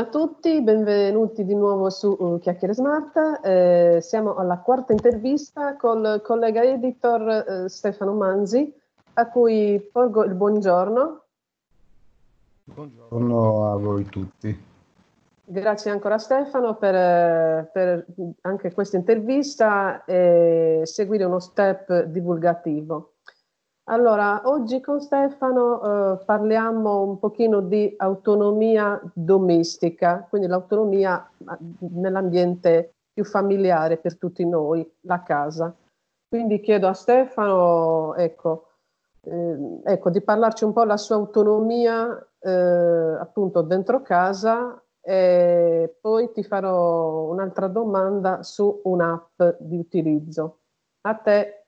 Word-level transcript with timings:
a 0.00 0.06
tutti, 0.06 0.62
benvenuti 0.62 1.44
di 1.44 1.54
nuovo 1.54 1.90
su 1.90 2.16
uh, 2.18 2.38
Chiacchiere 2.38 2.72
Smart. 2.72 3.40
Eh, 3.42 3.98
siamo 4.00 4.36
alla 4.36 4.58
quarta 4.58 4.92
intervista 4.92 5.76
col 5.76 6.22
collega 6.24 6.62
editor 6.62 7.28
eh, 7.28 7.68
Stefano 7.68 8.12
Manzi, 8.14 8.72
a 9.14 9.28
cui 9.28 9.80
porgo 9.92 10.24
il 10.24 10.34
buongiorno. 10.34 11.22
Buongiorno 12.64 13.72
a 13.72 13.76
voi 13.76 14.04
tutti. 14.06 14.64
Grazie 15.44 15.90
ancora 15.90 16.18
Stefano 16.18 16.76
per, 16.76 17.70
per 17.72 18.06
anche 18.42 18.72
questa 18.72 18.96
intervista 18.96 20.04
e 20.04 20.80
seguire 20.84 21.24
uno 21.24 21.40
step 21.40 22.04
divulgativo. 22.04 23.11
Allora, 23.92 24.40
oggi 24.46 24.80
con 24.80 25.02
Stefano 25.02 26.14
eh, 26.14 26.24
parliamo 26.24 27.02
un 27.02 27.18
pochino 27.18 27.60
di 27.60 27.92
autonomia 27.98 28.98
domestica, 29.12 30.26
quindi 30.30 30.48
l'autonomia 30.48 31.30
nell'ambiente 31.80 32.94
più 33.12 33.22
familiare 33.22 33.98
per 33.98 34.16
tutti 34.16 34.46
noi, 34.46 34.90
la 35.02 35.22
casa. 35.22 35.76
Quindi 36.26 36.60
chiedo 36.60 36.88
a 36.88 36.94
Stefano, 36.94 38.14
ecco, 38.14 38.68
eh, 39.24 39.80
ecco 39.84 40.08
di 40.08 40.22
parlarci 40.22 40.64
un 40.64 40.72
po' 40.72 40.80
della 40.80 40.96
sua 40.96 41.16
autonomia 41.16 42.18
eh, 42.40 42.50
appunto 43.20 43.60
dentro 43.60 44.00
casa 44.00 44.82
e 45.02 45.98
poi 46.00 46.32
ti 46.32 46.42
farò 46.42 47.24
un'altra 47.24 47.68
domanda 47.68 48.42
su 48.42 48.80
un'app 48.84 49.42
di 49.58 49.76
utilizzo. 49.76 50.60
A 51.02 51.14
te 51.16 51.61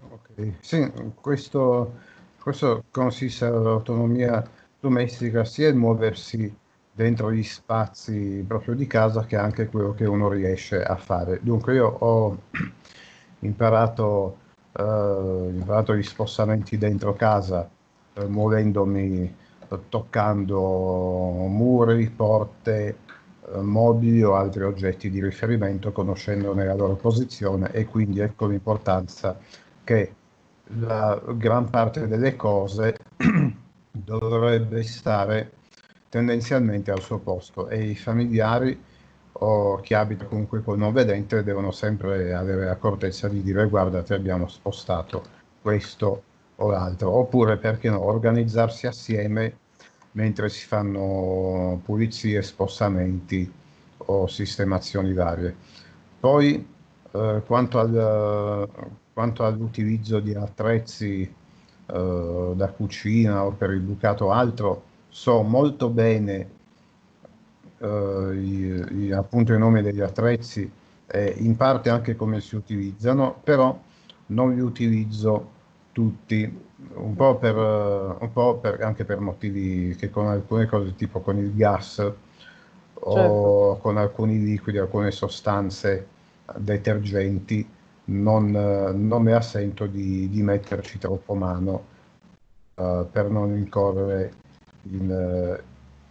Ok, 0.00 0.54
sì, 0.60 0.92
questo, 1.14 1.94
questo 2.40 2.84
consiste 2.90 3.48
nell'autonomia 3.48 4.42
domestica 4.78 5.44
sia 5.44 5.68
il 5.68 5.74
muoversi 5.76 6.54
dentro 6.92 7.32
gli 7.32 7.42
spazi 7.42 8.44
proprio 8.46 8.74
di 8.74 8.86
casa 8.86 9.24
che 9.24 9.36
anche 9.36 9.66
quello 9.66 9.92
che 9.94 10.06
uno 10.06 10.28
riesce 10.28 10.82
a 10.82 10.96
fare. 10.96 11.40
Dunque 11.42 11.74
io 11.74 11.86
ho 11.88 12.38
imparato, 13.40 14.38
eh, 14.72 14.82
imparato 15.52 15.94
gli 15.94 16.02
spostamenti 16.02 16.78
dentro 16.78 17.14
casa 17.14 17.68
eh, 18.14 18.24
muovendomi, 18.26 19.34
eh, 19.68 19.78
toccando 19.88 20.60
muri, 21.48 22.08
porte, 22.10 22.96
eh, 23.54 23.60
mobili 23.60 24.22
o 24.22 24.34
altri 24.34 24.62
oggetti 24.62 25.10
di 25.10 25.20
riferimento, 25.22 25.92
conoscendone 25.92 26.64
la 26.64 26.74
loro 26.74 26.94
posizione 26.94 27.70
e 27.72 27.86
quindi 27.86 28.20
ecco 28.20 28.46
l'importanza 28.46 29.38
che 29.86 30.14
la 30.80 31.22
gran 31.34 31.70
parte 31.70 32.08
delle 32.08 32.34
cose 32.34 32.96
dovrebbe 33.92 34.82
stare 34.82 35.52
tendenzialmente 36.08 36.90
al 36.90 37.00
suo 37.00 37.18
posto 37.18 37.68
e 37.68 37.84
i 37.84 37.94
familiari 37.94 38.76
o 39.38 39.76
chi 39.76 39.94
abita 39.94 40.24
comunque 40.24 40.62
col 40.64 40.78
non 40.78 40.92
vedente 40.92 41.44
devono 41.44 41.70
sempre 41.70 42.34
avere 42.34 42.64
l'accortezza 42.64 43.28
di 43.28 43.42
dire 43.42 43.68
guarda 43.68 44.02
ti 44.02 44.12
abbiamo 44.12 44.48
spostato 44.48 45.22
questo 45.62 46.22
o 46.56 46.70
l'altro 46.70 47.10
oppure 47.12 47.56
perché 47.56 47.88
no 47.88 48.02
organizzarsi 48.02 48.88
assieme 48.88 49.58
mentre 50.12 50.48
si 50.48 50.66
fanno 50.66 51.80
pulizie, 51.84 52.42
spostamenti 52.42 53.52
o 53.98 54.26
sistemazioni 54.26 55.12
varie. 55.12 55.54
Poi 56.18 56.74
eh, 57.16 57.42
quanto 57.44 57.78
al 57.78 58.68
quanto 59.16 59.46
all'utilizzo 59.46 60.20
di 60.20 60.34
attrezzi 60.34 61.22
eh, 61.22 62.52
da 62.54 62.68
cucina 62.68 63.46
o 63.46 63.52
per 63.52 63.70
il 63.70 63.80
bucato 63.80 64.30
altro, 64.30 64.82
so 65.08 65.40
molto 65.40 65.88
bene 65.88 66.50
eh, 67.78 68.30
i, 68.34 69.04
i, 69.04 69.12
appunto 69.12 69.54
i 69.54 69.58
nomi 69.58 69.80
degli 69.80 70.02
attrezzi 70.02 70.70
e 71.06 71.34
in 71.38 71.56
parte 71.56 71.88
anche 71.88 72.14
come 72.14 72.42
si 72.42 72.56
utilizzano, 72.56 73.40
però 73.42 73.74
non 74.26 74.54
li 74.54 74.60
utilizzo 74.60 75.48
tutti, 75.92 76.60
un 76.96 77.14
po', 77.14 77.36
per, 77.36 77.56
un 77.56 78.30
po 78.34 78.56
per, 78.56 78.82
anche 78.82 79.06
per 79.06 79.20
motivi 79.20 79.96
che 79.98 80.10
con 80.10 80.26
alcune 80.26 80.66
cose 80.66 80.94
tipo 80.94 81.20
con 81.20 81.38
il 81.38 81.54
gas 81.54 81.94
certo. 81.94 82.18
o 83.02 83.78
con 83.78 83.96
alcuni 83.96 84.38
liquidi, 84.40 84.76
alcune 84.76 85.10
sostanze 85.10 86.08
detergenti, 86.56 87.68
non, 88.06 88.50
non 88.50 89.22
me 89.22 89.32
la 89.32 89.40
di, 89.86 90.28
di 90.28 90.42
metterci 90.42 90.98
troppo 90.98 91.34
mano 91.34 91.84
uh, 92.74 93.06
per 93.10 93.30
non 93.30 93.56
incorrere 93.56 94.32
in, 94.82 95.60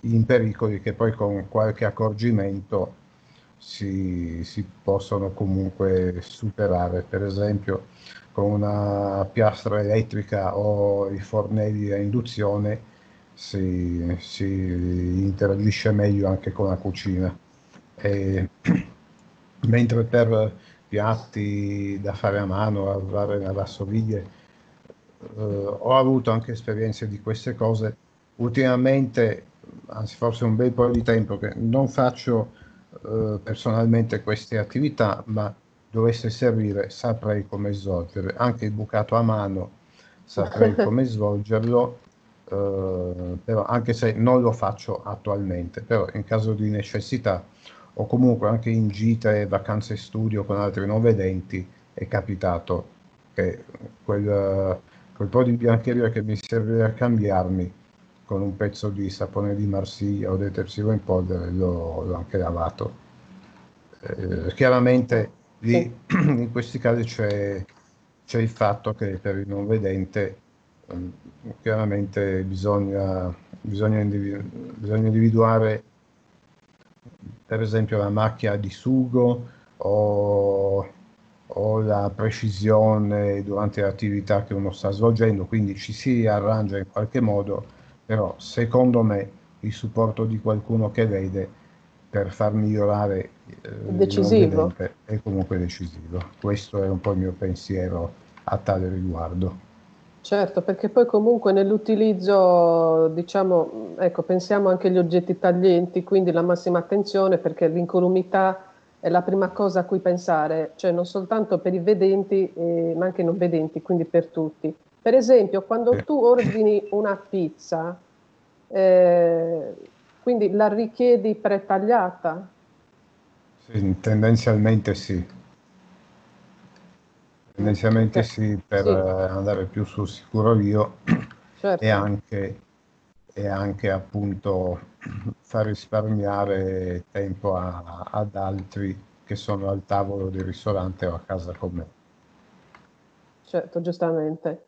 in, 0.02 0.26
pericoli 0.26 0.82
che 0.82 0.94
poi 0.94 1.14
con 1.14 1.48
qualche 1.48 1.86
accorgimento 1.86 3.04
si, 3.58 4.44
si 4.44 4.66
possono 4.84 5.32
comunque 5.32 6.18
superare. 6.22 7.06
Per 7.08 7.24
esempio 7.24 7.88
con 8.32 8.52
una 8.52 9.26
piastra 9.32 9.80
elettrica 9.80 10.58
o 10.58 11.10
i 11.10 11.20
fornelli 11.20 11.92
a 11.92 11.98
induzione 11.98 12.94
si, 13.34 14.16
si 14.20 14.46
interagisce 14.46 15.92
meglio 15.92 16.28
anche 16.28 16.52
con 16.52 16.68
la 16.68 16.76
cucina. 16.76 17.38
E, 17.96 18.50
mentre 19.68 20.04
per 20.04 20.54
piatti 20.88 22.00
da 22.02 22.14
fare 22.14 22.40
a 22.40 22.46
mano, 22.46 22.90
a 22.90 22.96
lavorare 22.96 23.38
nella 23.38 23.48
lavastoviglie. 23.48 24.26
Eh, 25.38 25.42
ho 25.44 25.98
avuto 25.98 26.32
anche 26.32 26.52
esperienze 26.52 27.08
di 27.08 27.20
queste 27.22 27.56
cose. 27.56 27.96
Ultimamente, 28.38 29.46
anzi 29.88 30.16
forse 30.16 30.46
un 30.46 30.56
bel 30.56 30.72
po' 30.72 30.88
di 30.88 31.02
tempo 31.02 31.38
che 31.38 31.54
non 31.56 31.88
faccio 31.88 32.52
eh, 33.04 33.40
personalmente 33.44 34.22
queste 34.24 34.58
attività, 34.58 35.24
ma 35.28 35.54
dovesse 35.90 36.30
servire 36.30 36.90
saprei 36.90 37.48
come 37.48 37.74
svolgere. 37.74 38.34
Anche 38.38 38.66
il 38.66 38.72
bucato 38.72 39.16
a 39.16 39.22
mano 39.22 39.72
saprei 40.24 40.76
come 40.82 41.04
svolgerlo, 41.04 42.00
eh, 42.50 43.38
però 43.44 43.66
anche 43.66 43.94
se 43.94 44.14
non 44.14 44.42
lo 44.42 44.52
faccio 44.52 45.04
attualmente, 45.04 45.82
però 45.82 46.08
in 46.14 46.24
caso 46.24 46.54
di 46.54 46.70
necessità 46.70 47.44
o 47.98 48.06
comunque 48.08 48.48
anche 48.48 48.70
in 48.70 48.88
gite 48.90 49.42
e 49.42 49.48
vacanze 49.48 49.96
studio 49.96 50.44
con 50.44 50.58
altri 50.58 50.86
non 50.86 51.02
vedenti 51.02 51.66
è 51.94 52.08
capitato 52.08 52.94
che 53.34 53.64
quel, 54.04 54.80
quel 55.16 55.28
po' 55.28 55.44
di 55.44 55.54
biancheria 55.54 56.10
che 56.10 56.22
mi 56.22 56.36
serve 56.36 56.84
a 56.84 56.92
cambiarmi 56.92 57.72
con 58.26 58.42
un 58.42 58.56
pezzo 58.56 58.90
di 58.90 59.10
sapone 59.10 59.56
di 59.56 59.66
Marsiglia 59.66 60.32
o 60.32 60.36
detersivo 60.36 60.92
in 60.92 61.04
polvere 61.04 61.52
l'ho, 61.52 62.04
l'ho 62.04 62.16
anche 62.16 62.38
lavato. 62.38 63.04
Eh, 64.02 64.54
chiaramente 64.56 65.32
lì 65.60 65.94
in 66.10 66.52
questi 66.52 66.80
casi 66.80 67.04
c'è, 67.04 67.64
c'è, 68.26 68.40
il 68.40 68.50
fatto 68.50 68.94
che 68.94 69.20
per 69.20 69.38
il 69.38 69.48
non 69.48 69.68
vedente 69.68 70.38
eh, 70.88 71.12
chiaramente 71.62 72.44
bisogna, 72.44 73.34
bisogna, 73.62 74.00
individu- 74.00 74.44
bisogna 74.76 75.08
individuare 75.08 75.84
per 77.46 77.62
esempio 77.62 77.98
la 77.98 78.10
macchia 78.10 78.56
di 78.56 78.70
sugo 78.70 79.48
o, 79.78 80.92
o 81.48 81.80
la 81.82 82.12
precisione 82.14 83.44
durante 83.44 83.82
l'attività 83.82 84.44
che 84.44 84.54
uno 84.54 84.72
sta 84.72 84.92
svolgendo, 84.92 85.46
quindi 85.46 85.76
ci 85.76 85.94
si 85.94 86.26
arrangia 86.26 86.78
in 86.78 86.88
qualche 86.90 87.22
modo, 87.22 87.64
però 88.06 88.36
secondo 88.38 89.04
me 89.04 89.30
il 89.60 89.74
supporto 89.74 90.26
di 90.26 90.40
qualcuno 90.40 90.92
che 90.92 91.06
vede 91.06 91.50
per 92.10 92.32
far 92.32 92.54
migliorare 92.54 93.30
eh, 93.62 93.70
decisivo. 93.90 94.74
è 95.04 95.22
comunque 95.22 95.58
decisivo. 95.58 96.20
Questo 96.40 96.82
è 96.82 96.88
un 96.88 97.00
po' 97.00 97.12
il 97.12 97.18
mio 97.18 97.32
pensiero 97.34 98.14
a 98.46 98.58
tale 98.58 98.90
riguardo. 98.90 99.65
Certo, 100.26 100.64
perché 100.64 100.90
poi 100.90 101.06
comunque 101.06 101.52
nell'utilizzo, 101.52 103.10
diciamo, 103.10 103.94
ecco, 104.00 104.24
pensiamo 104.24 104.70
anche 104.70 104.88
agli 104.88 104.98
oggetti 104.98 105.38
taglienti, 105.38 106.04
quindi 106.04 106.32
la 106.32 106.42
massima 106.42 106.80
attenzione 106.80 107.38
perché 107.38 107.68
l'incolumità 107.68 108.72
è 109.00 109.10
la 109.10 109.22
prima 109.22 109.50
cosa 109.50 109.82
a 109.82 109.84
cui 109.84 110.00
pensare, 110.00 110.72
cioè 110.78 110.90
non 110.92 111.06
soltanto 111.06 111.60
per 111.60 111.76
i 111.76 111.80
vedenti, 111.80 112.52
eh, 112.56 112.96
ma 112.98 113.06
anche 113.06 113.22
i 113.22 113.24
non 113.24 113.38
vedenti, 113.38 113.84
quindi 113.84 114.06
per 114.06 114.26
tutti. 114.26 114.76
Per 115.00 115.14
esempio, 115.14 115.62
quando 115.62 115.92
tu 116.04 116.20
ordini 116.20 116.88
una 116.90 117.16
pizza, 117.16 117.96
eh, 118.70 119.74
quindi 120.24 120.50
la 120.50 120.70
richiedi 120.70 121.36
pretagliata? 121.36 122.48
Sì, 123.60 124.00
tendenzialmente 124.00 124.96
sì. 124.96 125.44
Tendenzialmente 127.56 128.22
sì, 128.22 128.62
per 128.68 128.84
sì. 128.84 128.90
andare 128.90 129.66
più 129.66 129.86
sul 129.86 130.10
sicuro 130.10 130.60
io 130.60 130.98
certo. 131.58 131.84
e, 131.84 131.90
anche, 131.90 132.60
e 133.34 133.48
anche 133.48 133.90
appunto 133.90 134.80
far 135.40 135.66
risparmiare 135.66 137.06
tempo 137.12 137.56
a, 137.56 138.10
ad 138.12 138.36
altri 138.36 139.02
che 139.24 139.36
sono 139.36 139.70
al 139.70 139.84
tavolo 139.86 140.30
del 140.30 140.44
ristorante 140.44 141.06
o 141.06 141.16
a 141.16 141.22
casa 141.26 141.54
con 141.58 141.72
me. 141.72 141.88
Certo, 143.46 143.82
giustamente. 143.82 144.66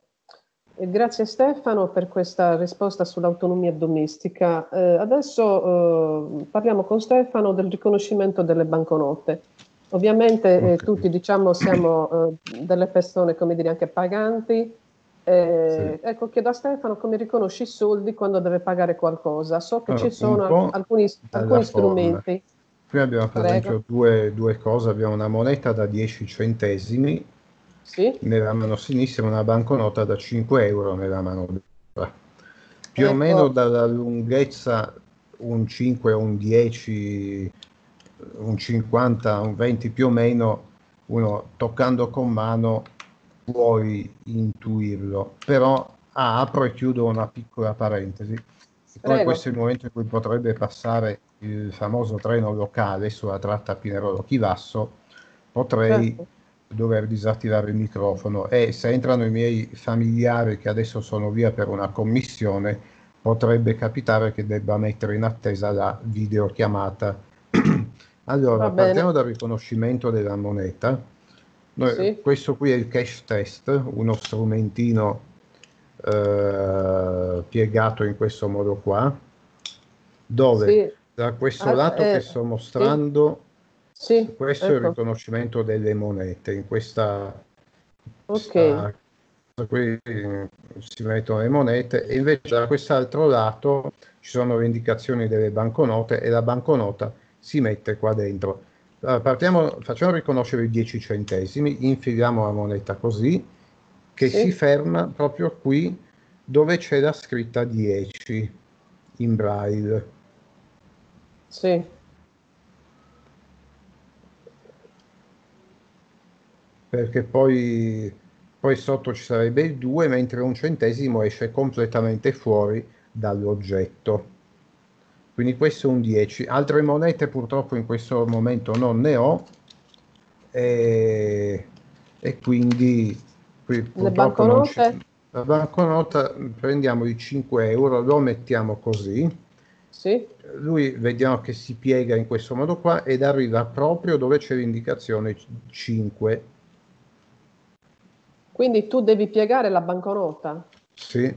Grazie 0.80 1.26
Stefano 1.26 1.90
per 1.90 2.08
questa 2.08 2.56
risposta 2.56 3.04
sull'autonomia 3.04 3.72
domestica. 3.72 4.70
Eh, 4.70 4.98
adesso 4.98 6.38
eh, 6.40 6.46
parliamo 6.46 6.84
con 6.84 7.02
Stefano 7.02 7.52
del 7.52 7.68
riconoscimento 7.68 8.44
delle 8.44 8.64
banconote. 8.64 9.42
Ovviamente 9.90 10.74
eh, 10.74 10.78
tutti 10.78 11.10
diciamo 11.10 11.54
siamo 11.54 12.10
eh, 12.44 12.62
delle 12.62 12.88
persone, 12.88 13.36
come 13.36 13.56
dire, 13.56 13.70
anche 13.70 13.88
paganti. 13.88 14.76
Eh, 15.24 16.00
sì. 16.00 16.08
Ecco, 16.08 16.30
chiedo 16.30 16.50
a 16.50 16.54
Stefano 16.54 16.98
come 16.98 17.18
riconosci 17.18 17.64
i 17.64 17.68
soldi 17.68 18.14
quando 18.14 18.40
deve 18.40 18.60
pagare 18.60 18.96
qualcosa. 18.96 19.60
So 19.60 19.84
che 19.84 19.92
allora, 19.92 20.10
ci 20.10 20.16
sono 20.16 20.70
alcuni, 20.72 21.06
alcuni 21.32 21.64
strumenti. 21.64 22.44
Qui 22.90 23.00
abbiamo 23.00 23.28
per 23.28 23.42
Prego. 23.42 23.58
esempio 23.58 23.84
due, 23.86 24.34
due 24.34 24.58
cose, 24.58 24.90
abbiamo 24.90 25.14
una 25.14 25.28
moneta 25.28 25.74
da 25.74 25.86
10 25.86 26.26
centesimi 26.26 27.26
sì. 27.82 28.18
nella 28.22 28.54
mano 28.54 28.76
sinistra 28.76 29.26
una 29.26 29.44
banconota 29.44 30.06
da 30.06 30.16
5 30.16 30.68
euro 30.68 30.96
nella 30.96 31.22
mano 31.22 31.48
destra. 31.50 32.14
Più 32.92 33.06
ecco. 33.06 33.14
o 33.14 33.18
meno 33.18 33.48
dalla 33.50 33.86
lunghezza 33.86 34.94
un 35.38 35.68
5, 35.68 36.14
un 36.14 36.38
10, 36.38 37.52
un 38.38 38.58
50, 38.58 39.40
un 39.42 39.56
20 39.56 39.90
più 39.90 40.08
o 40.08 40.10
meno, 40.10 40.64
uno 41.08 41.50
toccando 41.58 42.10
con 42.10 42.30
mano 42.30 42.84
puoi 43.44 44.12
intuirlo, 44.26 45.36
però 45.46 45.96
ah, 46.14 46.40
apro 46.40 46.66
e 46.66 46.74
chiudo 46.74 47.06
una 47.06 47.28
piccola 47.28 47.74
parentesi. 47.74 48.36
Poi 49.00 49.24
questo 49.24 49.48
è 49.48 49.52
il 49.52 49.58
momento 49.58 49.86
in 49.86 49.92
cui 49.92 50.04
potrebbe 50.04 50.54
passare 50.54 51.20
il 51.40 51.72
famoso 51.72 52.16
treno 52.16 52.52
locale 52.54 53.10
sulla 53.10 53.38
tratta 53.38 53.76
Pinerolo-Chivasso, 53.76 54.92
potrei 55.52 56.08
certo. 56.08 56.28
dover 56.68 57.08
disattivare 57.08 57.70
il 57.70 57.76
microfono. 57.76 58.48
E 58.50 58.72
se 58.72 58.90
entrano 58.90 59.24
i 59.24 59.30
miei 59.30 59.70
familiari 59.72 60.58
che 60.58 60.68
adesso 60.68 61.00
sono 61.00 61.30
via 61.30 61.52
per 61.52 61.68
una 61.68 61.90
commissione 61.90 62.96
potrebbe 63.22 63.76
capitare 63.76 64.32
che 64.32 64.46
debba 64.46 64.78
mettere 64.78 65.16
in 65.16 65.24
attesa 65.24 65.72
la 65.72 65.98
videochiamata. 66.02 67.18
Allora, 68.30 68.70
partiamo 68.72 69.12
dal 69.12 69.26
riconoscimento 69.26 70.10
della 70.10 70.36
moneta. 70.36 71.02
Noi, 71.76 71.94
sì. 71.94 72.20
Questo 72.22 72.56
qui 72.56 72.72
è 72.72 72.76
il 72.76 72.88
cash 72.88 73.24
test, 73.24 73.68
uno 73.68 74.14
strumentino 74.16 75.22
eh, 76.04 77.44
piegato 77.48 78.04
in 78.04 78.18
questo 78.18 78.50
modo 78.50 78.76
qua, 78.76 79.16
dove 80.26 80.68
sì. 80.68 80.94
da 81.14 81.34
questo 81.34 81.70
ah, 81.70 81.74
lato 81.74 82.02
eh, 82.02 82.14
che 82.14 82.20
sto 82.20 82.44
mostrando 82.44 83.42
sì, 83.94 84.34
questo 84.36 84.66
ecco. 84.66 84.74
è 84.74 84.78
il 84.78 84.82
ecco. 84.84 84.90
riconoscimento 84.90 85.62
delle 85.62 85.94
monete. 85.94 86.52
In 86.52 86.68
questa, 86.68 87.34
okay. 88.26 88.94
qui 89.68 90.00
si 90.80 91.04
mettono 91.04 91.42
le 91.42 91.50
monete 91.50 92.06
e 92.06 92.18
invece 92.18 92.50
da 92.50 92.68
quest'altro 92.68 93.26
lato 93.28 93.94
ci 94.20 94.32
sono 94.32 94.58
le 94.58 94.66
indicazioni 94.66 95.28
delle 95.28 95.50
banconote 95.50 96.20
e 96.20 96.30
la 96.30 96.42
banconota 96.42 97.14
si 97.48 97.62
mette 97.62 97.96
qua 97.96 98.14
dentro. 98.14 98.64
Allora, 99.00 99.22
partiamo, 99.22 99.78
facciamo 99.80 100.12
riconoscere 100.12 100.66
i 100.66 100.70
10 100.70 101.00
centesimi, 101.00 101.88
infiliamo 101.88 102.44
la 102.44 102.52
moneta 102.52 102.96
così 102.96 103.42
che 104.14 104.28
sì. 104.28 104.42
si 104.42 104.52
ferma 104.52 105.08
proprio 105.08 105.56
qui 105.56 105.98
dove 106.44 106.76
c'è 106.78 107.00
la 107.00 107.14
scritta 107.14 107.64
10 107.64 108.52
in 109.20 109.36
braille. 109.36 110.16
Sì. 111.48 111.96
perché 116.90 117.24
poi, 117.24 118.14
poi 118.60 118.76
sotto 118.76 119.14
ci 119.14 119.24
sarebbe 119.24 119.62
il 119.62 119.76
2 119.76 120.08
mentre 120.08 120.42
un 120.42 120.54
centesimo 120.54 121.22
esce 121.22 121.52
completamente 121.52 122.32
fuori 122.32 122.86
dall'oggetto 123.12 124.36
quindi 125.38 125.56
questo 125.56 125.88
è 125.88 125.92
un 125.92 126.02
10 126.02 126.46
altre 126.46 126.82
monete 126.82 127.28
purtroppo 127.28 127.76
in 127.76 127.86
questo 127.86 128.26
momento 128.26 128.76
non 128.76 129.00
ne 129.02 129.16
ho 129.16 129.46
e, 130.50 131.68
e 132.20 132.40
quindi 132.40 133.16
qui 133.64 133.92
le 133.94 134.10
banconote 134.10 134.98
la 135.30 135.44
banconota 135.44 136.34
prendiamo 136.60 137.06
i 137.06 137.16
5 137.16 137.70
euro 137.70 138.02
lo 138.02 138.18
mettiamo 138.18 138.78
così 138.78 139.30
sì. 139.90 140.26
lui 140.56 140.90
vediamo 140.90 141.40
che 141.42 141.54
si 141.54 141.76
piega 141.76 142.16
in 142.16 142.26
questo 142.26 142.56
modo 142.56 142.78
qua 142.78 143.04
ed 143.04 143.22
arriva 143.22 143.64
proprio 143.64 144.18
dove 144.18 144.40
c'è 144.40 144.56
l'indicazione 144.56 145.36
5 145.70 146.44
quindi 148.54 148.88
tu 148.88 149.02
devi 149.02 149.28
piegare 149.28 149.70
la 149.70 149.82
banconota? 149.82 150.68
Sì. 150.96 151.32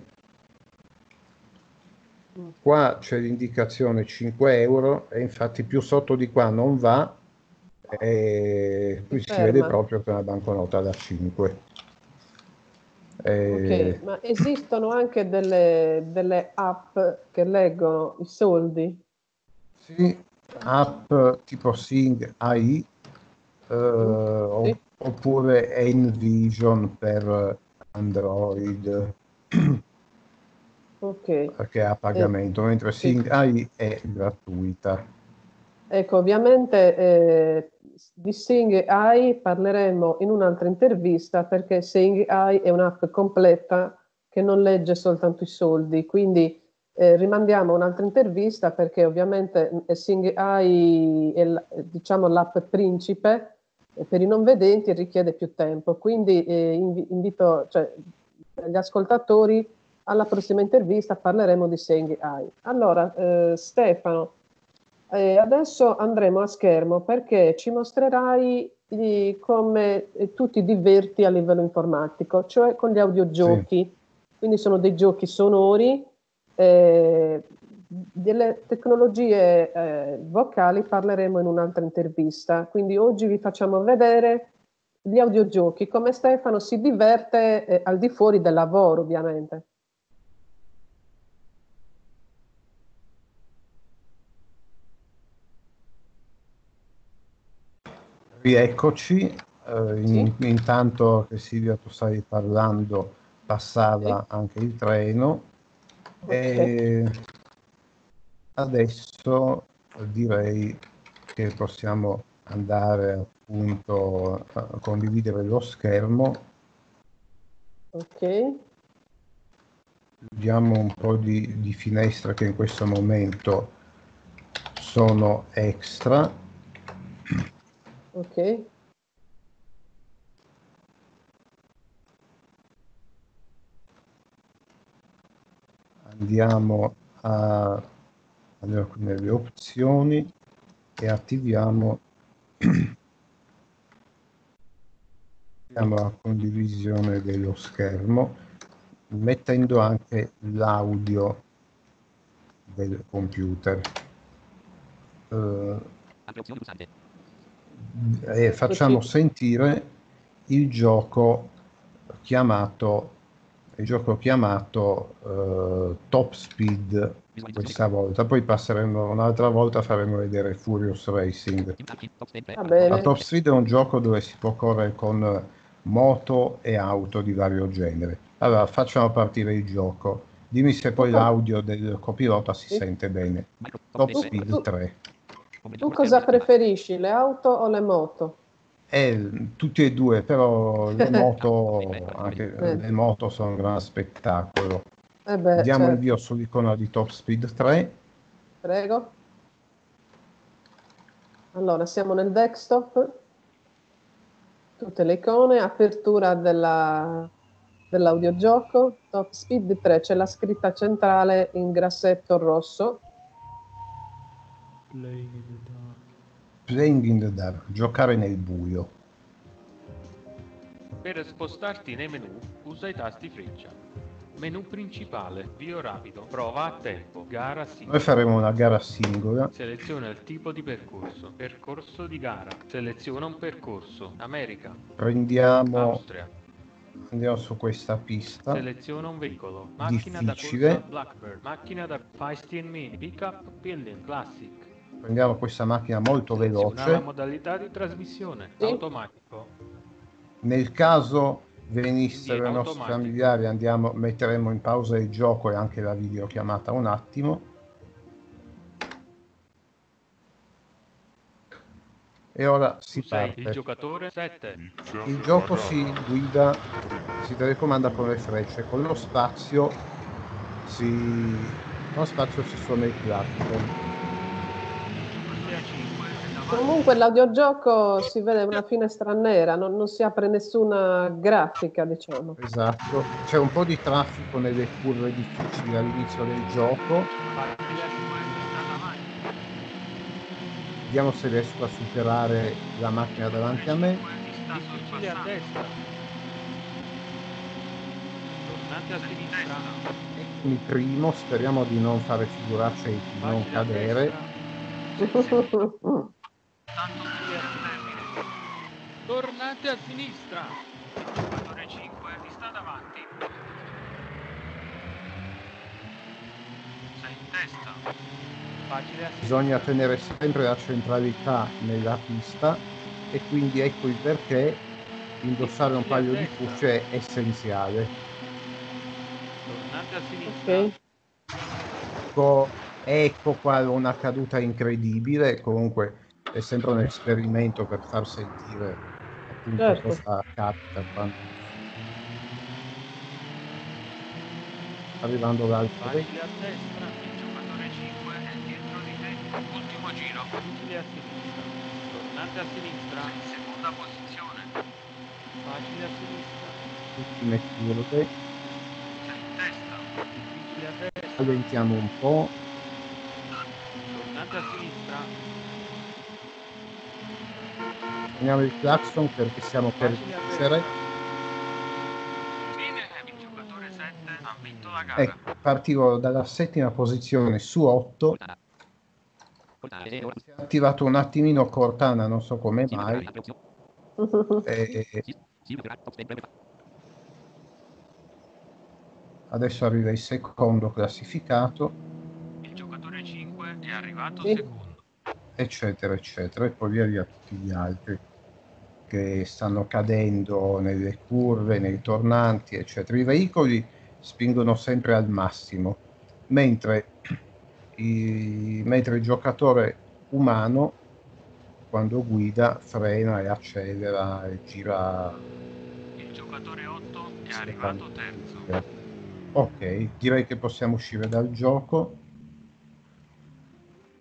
Qua 2.62 2.98
c'è 3.00 3.18
l'indicazione 3.18 4.06
5 4.06 4.60
euro 4.60 5.10
e 5.10 5.20
infatti 5.20 5.62
più 5.64 5.80
sotto 5.80 6.14
di 6.14 6.30
qua 6.30 6.48
non 6.50 6.76
va 6.78 7.16
e 7.88 9.04
qui 9.08 9.20
si, 9.20 9.40
vede 9.42 9.64
proprio 9.64 10.02
che 10.02 10.10
è 10.10 10.12
una 10.12 10.22
banconota 10.22 10.80
da 10.80 10.92
5. 10.92 11.58
E... 13.22 13.92
Ok, 13.94 14.02
ma 14.04 14.22
esistono 14.22 14.90
anche 14.90 15.28
delle, 15.28 16.04
delle 16.06 16.52
app 16.54 16.96
che 17.32 17.44
leggono 17.44 18.16
i 18.20 18.24
soldi? 18.24 19.00
Sì, 19.78 20.24
app 20.62 21.12
tipo 21.44 21.72
Sing 21.72 22.34
AI 22.38 22.86
eh, 23.68 24.48
sì 24.64 24.88
oppure 25.02 25.74
Envision 25.74 26.96
per 26.98 27.58
Android 27.92 29.14
okay. 31.00 31.50
perché 31.50 31.80
è 31.80 31.84
a 31.84 31.96
pagamento, 31.96 32.62
eh, 32.62 32.66
mentre 32.66 32.92
Sing 32.92 33.28
AI 33.28 33.68
è 33.76 34.00
gratuita. 34.02 35.04
Ecco, 35.88 36.16
ovviamente 36.16 36.96
eh, 36.96 37.70
di 38.14 38.32
Sing 38.32 38.84
AI 38.86 39.34
parleremo 39.34 40.18
in 40.20 40.30
un'altra 40.30 40.68
intervista 40.68 41.44
perché 41.44 41.82
Sing 41.82 42.24
AI 42.28 42.60
è 42.60 42.70
un'app 42.70 43.06
completa 43.06 43.96
che 44.28 44.42
non 44.42 44.62
legge 44.62 44.94
soltanto 44.94 45.42
i 45.42 45.48
soldi, 45.48 46.06
quindi 46.06 46.62
eh, 46.92 47.16
rimandiamo 47.16 47.74
un'altra 47.74 48.04
intervista 48.04 48.70
perché 48.70 49.04
ovviamente 49.04 49.82
eh, 49.86 49.94
Sing 49.94 50.32
AI 50.36 51.32
è 51.34 51.64
diciamo 51.82 52.28
l'app 52.28 52.58
principe 52.70 53.56
per 54.08 54.20
i 54.20 54.26
non 54.26 54.44
vedenti 54.44 54.92
richiede 54.92 55.32
più 55.32 55.54
tempo, 55.54 55.96
quindi 55.96 56.44
eh, 56.44 56.72
invito 56.74 57.66
cioè, 57.68 57.92
gli 58.66 58.76
ascoltatori 58.76 59.68
alla 60.04 60.24
prossima 60.24 60.60
intervista 60.60 61.16
parleremo 61.16 61.68
di 61.68 61.76
Seng 61.76 62.16
AI. 62.18 62.50
Allora, 62.62 63.12
eh, 63.14 63.52
Stefano, 63.56 64.32
eh, 65.10 65.38
adesso 65.38 65.96
andremo 65.96 66.40
a 66.40 66.46
schermo 66.46 67.00
perché 67.00 67.54
ci 67.56 67.70
mostrerai 67.70 68.70
di 68.86 69.36
come 69.40 70.08
tu 70.34 70.50
ti 70.50 70.64
diverti 70.64 71.24
a 71.24 71.30
livello 71.30 71.62
informatico, 71.62 72.46
cioè 72.46 72.74
con 72.74 72.90
gli 72.90 72.98
audiogiochi. 72.98 73.82
Sì. 73.84 73.98
Quindi 74.38 74.56
sono 74.56 74.78
dei 74.78 74.94
giochi 74.94 75.26
sonori 75.26 76.04
eh, 76.60 77.42
delle 77.86 78.62
tecnologie 78.66 79.72
eh, 79.72 80.18
vocali 80.22 80.82
parleremo 80.82 81.40
in 81.40 81.46
un'altra 81.46 81.82
intervista, 81.82 82.66
quindi 82.66 82.96
oggi 82.96 83.26
vi 83.26 83.38
facciamo 83.38 83.82
vedere 83.82 84.50
gli 85.02 85.18
audiogiochi, 85.18 85.88
come 85.88 86.12
Stefano 86.12 86.58
si 86.58 86.80
diverte 86.80 87.64
eh, 87.64 87.80
al 87.82 87.98
di 87.98 88.08
fuori 88.08 88.40
del 88.40 88.54
lavoro 88.54 89.00
ovviamente. 89.00 89.64
Rieccoci, 98.42 99.34
eh, 99.66 100.00
in, 100.00 100.34
sì. 100.38 100.48
intanto 100.48 101.26
che 101.28 101.38
Silvia 101.38 101.76
tu 101.76 101.88
stavi 101.90 102.22
parlando 102.26 103.16
passava 103.46 104.26
sì. 104.28 104.34
anche 104.34 104.58
il 104.58 104.76
treno. 104.76 105.42
Okay. 106.24 106.58
E 106.58 107.10
Adesso 108.60 109.66
direi 110.08 110.78
che 111.24 111.48
possiamo 111.54 112.24
andare 112.44 113.12
appunto 113.12 114.44
a 114.52 114.62
condividere 114.80 115.42
lo 115.42 115.60
schermo. 115.60 116.48
Ok. 117.90 118.54
Vediamo 120.30 120.78
un 120.78 120.92
po' 120.92 121.16
di, 121.16 121.60
di 121.60 121.72
finestre 121.72 122.34
che 122.34 122.44
in 122.44 122.54
questo 122.54 122.84
momento 122.84 123.72
sono 124.74 125.46
extra. 125.52 126.30
Ok. 128.20 128.64
Andiamo 136.02 136.94
a 137.22 137.82
andiamo 138.58 138.86
qui 138.88 139.02
nelle 139.02 139.30
opzioni 139.30 140.30
e 140.98 141.08
attiviamo 141.08 141.98
la 145.68 146.12
condivisione 146.20 147.22
dello 147.22 147.54
schermo 147.54 148.36
mettendo 149.08 149.80
anche 149.80 150.32
l'audio 150.40 151.42
del 152.64 153.02
computer. 153.08 153.80
Uh, 155.28 155.80
e 158.26 158.52
facciamo 158.52 159.00
sentire 159.00 159.82
il 160.46 160.70
gioco 160.70 161.48
chiamato 162.22 163.18
il 163.80 163.86
gioco 163.86 164.18
chiamato 164.18 165.14
uh, 165.22 165.96
Top 166.08 166.32
Speed 166.32 167.14
questa 167.52 167.86
volta. 167.88 168.24
Poi 168.24 168.42
passeremo 168.42 169.10
un'altra 169.10 169.48
volta 169.48 169.80
faremo 169.80 170.18
vedere 170.18 170.54
Furious 170.54 171.08
Racing. 171.08 171.76
La 172.88 173.00
Top 173.00 173.16
Speed 173.16 173.46
è 173.46 173.50
un 173.50 173.64
gioco 173.64 173.98
dove 173.98 174.20
si 174.20 174.34
può 174.38 174.54
correre 174.54 174.94
con 174.94 175.44
moto 175.82 176.58
e 176.60 176.76
auto 176.76 177.22
di 177.22 177.32
vario 177.32 177.68
genere. 177.68 178.18
Allora 178.38 178.66
facciamo 178.66 179.10
partire 179.10 179.54
il 179.54 179.64
gioco. 179.64 180.24
Dimmi 180.48 180.72
se 180.72 180.92
poi 180.92 181.10
l'audio 181.10 181.60
del 181.60 181.96
copilota 182.00 182.52
si 182.52 182.74
sente 182.74 183.08
bene. 183.08 183.46
Top 183.90 184.10
Speed 184.12 184.60
3 184.60 184.94
tu 185.76 185.90
cosa 185.90 186.20
preferisci, 186.22 186.96
le 186.98 187.10
auto 187.10 187.48
o 187.50 187.68
le 187.68 187.80
moto? 187.80 188.36
Eh, 188.88 189.48
tutti 189.56 189.84
e 189.84 189.92
due, 189.92 190.22
però 190.22 190.90
le 190.90 191.10
moto, 191.10 191.80
anche, 192.16 192.56
eh. 192.56 192.76
le 192.76 192.90
moto 192.90 193.28
sono 193.28 193.50
un 193.50 193.56
gran 193.56 193.80
spettacolo. 193.80 194.82
Eh 195.24 195.38
beh, 195.38 195.62
Diamo 195.62 195.84
certo. 195.84 195.92
il 195.94 195.98
via 195.98 196.16
sull'icona 196.16 196.74
di 196.74 196.90
Top 196.90 197.08
Speed 197.08 197.52
3. 197.52 197.92
Prego. 198.60 199.10
Allora, 201.52 201.86
siamo 201.86 202.14
nel 202.14 202.32
desktop. 202.32 203.10
Tutte 204.76 205.04
le 205.04 205.12
icone, 205.12 205.58
apertura 205.58 206.34
della, 206.34 207.28
dell'audiogioco. 207.90 208.96
Top 209.10 209.30
Speed 209.30 209.80
3, 209.80 210.00
c'è 210.00 210.14
la 210.14 210.26
scritta 210.26 210.72
centrale 210.72 211.50
in 211.52 211.70
grassetto 211.70 212.38
rosso 212.38 213.00
Playing 214.90 215.30
in 215.32 215.44
the 215.46 215.70
dark. 215.70 215.96
Playing 216.64 217.04
in 217.04 217.18
the 217.20 217.32
dark, 217.32 217.62
giocare 217.70 218.16
nel 218.16 218.36
buio. 218.36 218.90
Per 221.00 221.24
spostarti 221.24 221.94
nei 221.94 222.08
menu, 222.08 222.40
usa 222.64 222.88
i 222.88 222.94
tasti 222.94 223.28
freccia. 223.28 223.68
Menu 224.38 224.62
principale, 224.62 225.48
vio 225.56 225.80
rapido, 225.80 226.22
prova 226.22 226.64
a 226.64 226.72
tempo, 226.80 227.24
gara 227.28 227.64
singola. 227.66 227.92
Noi 227.92 228.00
faremo 228.00 228.36
una 228.36 228.50
gara 228.50 228.80
singola. 228.80 229.48
Seleziona 229.52 230.08
il 230.08 230.24
tipo 230.24 230.50
di 230.50 230.62
percorso, 230.62 231.30
percorso 231.36 232.08
di 232.08 232.18
gara. 232.18 232.50
Seleziona 232.66 233.26
un 233.26 233.38
percorso, 233.38 234.14
America. 234.16 234.74
Prendiamo 234.96 235.78
Austria. 235.78 236.28
Andiamo 237.10 237.36
su 237.36 237.56
questa 237.56 237.96
pista. 237.96 238.54
Seleziona 238.54 239.08
un 239.08 239.18
veicolo. 239.18 239.68
Macchina 239.76 240.18
Difficile. 240.18 240.66
da 240.66 240.74
corsa 240.74 240.88
Blackbird. 240.88 241.38
Macchina 241.42 241.86
da 241.86 242.00
Feisty 242.16 242.62
Me. 242.62 242.90
Pickup 242.98 243.50
Building 243.60 244.04
Classic. 244.04 244.69
Prendiamo 245.00 245.36
questa 245.36 245.64
macchina 245.64 245.98
molto 245.98 246.36
veloce. 246.36 246.90
La 246.90 247.00
modalità 247.00 247.56
di 247.56 247.70
trasmissione 247.70 248.50
sì. 248.56 248.64
automatico. 248.64 249.46
Nel 250.40 250.72
caso 250.72 251.42
venissero 251.68 252.46
i 252.46 252.52
nostri 252.52 252.82
familiari, 252.82 253.46
andiamo, 253.46 253.92
metteremo 253.92 254.50
in 254.50 254.60
pausa 254.60 254.98
il 254.98 255.08
gioco 255.08 255.50
e 255.50 255.54
anche 255.54 255.80
la 255.80 255.94
videochiamata 255.94 256.72
un 256.72 256.86
attimo. 256.86 257.48
E 262.32 262.46
ora 262.46 262.78
si 262.80 263.02
parte. 263.02 263.40
Il 263.40 263.50
giocatore 263.50 264.10
7. 264.10 264.72
Il 265.06 265.20
gioco 265.20 265.56
si 265.56 265.84
guida, 266.08 266.54
si 267.24 267.36
telecomanda 267.36 267.90
con 267.90 268.08
le 268.08 268.16
frecce, 268.16 268.64
con 268.68 268.82
lo 268.82 268.94
spazio 268.94 269.70
si, 270.66 270.88
con 270.88 271.96
lo 271.96 272.04
spazio 272.04 272.42
si 272.44 272.56
suona 272.56 272.86
il 272.86 272.94
clacson. 273.02 273.90
Comunque 276.50 276.96
l'audioggioco 276.96 278.02
si 278.02 278.20
vede 278.22 278.42
una 278.42 278.62
finestra 278.62 279.12
nera, 279.12 279.54
non, 279.54 279.76
non, 279.76 279.86
si 279.86 280.02
apre 280.02 280.26
nessuna 280.26 281.08
grafica, 281.08 281.84
diciamo. 281.84 282.34
Esatto, 282.40 283.04
c'è 283.24 283.38
un 283.38 283.52
po' 283.52 283.64
di 283.64 283.80
traffico 283.80 284.40
nelle 284.40 284.68
curve 284.80 285.12
difficili 285.12 285.76
all'inizio 285.76 286.24
del 286.24 286.44
gioco. 286.46 287.06
Vediamo 290.86 291.12
se 291.12 291.28
riesco 291.28 291.62
a 291.62 291.68
superare 291.68 292.58
la 292.78 292.90
macchina 292.90 293.28
davanti 293.28 293.70
a 293.70 293.76
me. 293.76 294.00
Difficile 294.52 295.08
a 295.08 295.16
destra. 295.22 295.70
Tornate 298.44 298.92
a 298.92 298.98
sinistra. 298.98 299.62
Il 300.42 300.58
primo, 300.58 301.12
speriamo 301.12 301.64
di 301.64 301.78
non 301.78 302.00
fare 302.00 302.26
figuracce 302.26 302.88
e 302.88 303.02
di 303.08 303.20
non 303.20 303.48
cadere. 303.48 304.12
Tanto 306.80 307.04
qui 307.26 307.34
al 307.34 307.42
termine. 307.60 308.24
Tornate 309.04 309.68
a 309.68 309.76
sinistra. 309.86 310.46
Giocatore 311.14 311.68
5 311.68 312.10
vi 312.22 312.30
sta 312.30 312.48
davanti. 312.48 313.00
Sei 317.02 317.12
in 317.12 317.30
testa. 317.30 317.74
Facile 318.66 319.10
Bisogna 319.20 319.58
tenere 319.58 319.98
sempre 319.98 320.44
la 320.44 320.56
centralità 320.56 321.50
nella 321.58 321.98
pista 321.98 322.56
e 323.10 323.20
quindi 323.28 323.60
ecco 323.60 323.86
il 323.86 323.96
perché 323.96 324.56
indossare 325.20 325.76
un 325.76 325.86
paio 325.86 326.14
di 326.14 326.28
cuffie 326.38 326.88
è 326.88 326.96
essenziale. 326.96 327.86
Tornate 329.46 329.96
a 329.96 330.00
sinistra. 330.08 330.58
Ok. 330.60 330.72
Ecco, 332.06 332.48
ecco 332.84 333.32
qua 333.34 333.68
una 333.68 333.94
caduta 333.94 334.38
incredibile, 334.38 335.42
comunque 335.42 336.08
è 336.30 336.40
sempre 336.40 336.70
un 336.70 336.80
esperimento 336.80 337.66
per 337.66 337.82
far 337.82 338.06
sentire 338.06 338.78
appunto 339.26 339.62
certo. 339.62 339.88
cosa 339.88 340.22
capita 340.32 340.84
quando 340.92 341.14
arrivando 345.00 345.46
l'altro 345.46 345.88
facile 345.88 346.20
a 346.20 346.28
destra 346.40 346.86
il 347.02 347.16
giocatore 347.16 347.70
5 347.70 348.14
è 348.14 348.36
dietro 348.46 348.78
di 348.80 348.94
te 349.00 349.30
ultimo 349.54 349.92
giro. 349.92 350.20
Facile 350.24 350.78
a 350.78 350.82
sinistra. 350.82 351.42
Tornate 351.90 352.38
a 352.38 352.44
sinistra. 352.44 353.00
In 353.10 353.22
seconda 353.22 353.70
posizione. 353.72 354.42
Facile 355.42 355.84
a 355.84 355.90
sinistra. 355.98 356.48
Ultime 356.96 357.40
in 357.54 357.84
testa. 359.34 359.76
Difficile 360.14 360.66
a 360.66 360.72
destra. 360.72 361.10
Rallentiamo 361.16 361.74
un 361.74 361.88
po' 361.98 362.28
tornate 363.92 364.36
a 364.36 364.42
sinistra 364.42 365.49
Prendiamo 368.20 368.44
il 368.44 368.60
clacson 368.60 369.08
perché 369.14 369.40
siamo 369.40 369.72
per 369.78 369.92
vincere. 369.92 370.62
Ecco, 374.94 375.34
partivo 375.40 375.96
dalla 375.96 376.24
settima 376.24 376.70
posizione 376.70 377.38
su 377.38 377.64
8. 377.64 378.16
Si 379.86 379.88
è 379.88 380.04
attivato 380.36 380.84
un 380.84 380.96
attimino 380.96 381.46
Cortana, 381.46 382.06
non 382.06 382.20
so 382.20 382.36
come 382.36 382.66
mai. 382.68 383.08
E... 384.44 384.86
Adesso 389.28 389.64
arriva 389.64 389.90
il 389.90 389.98
secondo 389.98 390.70
classificato. 390.70 391.72
Il 392.42 392.52
giocatore 392.52 393.02
5 393.02 393.58
è 393.60 393.70
arrivato 393.70 394.20
sì. 394.20 394.34
secondo. 394.34 394.76
Eccetera, 395.36 395.94
eccetera. 395.94 396.44
E 396.44 396.50
poi 396.50 396.70
via 396.70 396.84
via 396.84 397.04
tutti 397.04 397.34
gli 397.36 397.50
altri 397.50 398.08
che 398.90 399.24
stanno 399.24 399.68
cadendo 399.68 400.58
nelle 400.58 400.98
curve, 401.06 401.60
nei 401.60 401.80
tornanti, 401.80 402.56
eccetera. 402.56 402.98
I 402.98 403.04
veicoli 403.04 403.64
spingono 404.00 404.56
sempre 404.56 404.94
al 404.94 405.08
massimo, 405.08 405.76
mentre, 406.26 406.86
i, 407.76 408.62
mentre 408.64 408.96
il 408.96 409.02
giocatore 409.02 409.76
umano, 410.10 410.72
quando 411.70 412.02
guida, 412.04 412.58
frena 412.60 413.20
e 413.20 413.28
accelera 413.28 414.28
e 414.28 414.40
gira. 414.44 415.14
Il 415.96 416.12
giocatore 416.12 416.66
8 416.66 417.10
è 417.28 417.32
arrivato 417.32 417.88
terzo. 417.92 418.78
Ok, 419.34 419.88
direi 419.98 420.26
che 420.26 420.34
possiamo 420.34 420.74
uscire 420.74 421.08
dal 421.08 421.30
gioco. 421.30 421.94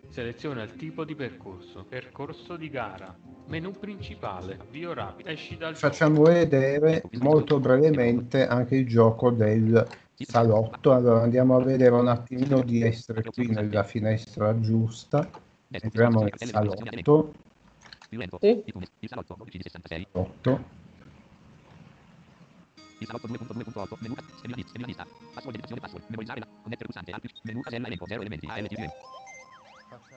Seleziona 0.10 0.64
il 0.64 0.76
tipo 0.76 1.06
di 1.06 1.14
percorso. 1.14 1.86
Percorso 1.88 2.58
di 2.58 2.70
gara. 2.70 3.16
Menu 3.48 3.72
principale. 3.72 4.58
Avvio 4.60 4.94
rapido. 4.94 5.30
Esci 5.30 5.56
dal 5.56 5.76
Facciamo 5.76 6.24
vedere 6.24 7.04
molto 7.20 7.60
brevemente 7.60 8.48
anche 8.48 8.76
il 8.76 8.88
gioco 8.88 9.30
del 9.30 9.88
salotto. 10.16 10.94
Allora 10.94 11.22
andiamo 11.22 11.56
a 11.56 11.64
vedere 11.64 11.94
un 11.94 12.08
attimino 12.08 12.62
di 12.62 12.82
essere 12.82 13.22
qui 13.22 13.48
nella 13.48 13.84
finestra 13.84 14.60
giusta. 14.60 15.30
Entriamo 15.70 16.24
nel 16.24 16.34
salotto. 16.38 17.34
Sì. 18.40 18.64
Salotto. 19.06 19.44
Il 23.00 23.08
salotto 23.08 23.36
2.2.8. 23.46 23.96
Menu. 24.00 24.16
Schema 24.38 24.56
list. 24.56 24.70
Schema 24.70 24.86
lista. 24.88 25.06
Password 25.34 25.56
editazione 25.56 25.82
password. 25.82 26.04
Memorizzare 26.08 26.40
la. 26.40 26.48
Connettere 26.64 26.90
pulsante. 26.92 27.14
Menu 27.44 27.62
casella 27.62 27.86
elenco. 27.86 28.08
0 28.08 28.22
elementi. 28.22 28.48
ALTG. 28.48 28.90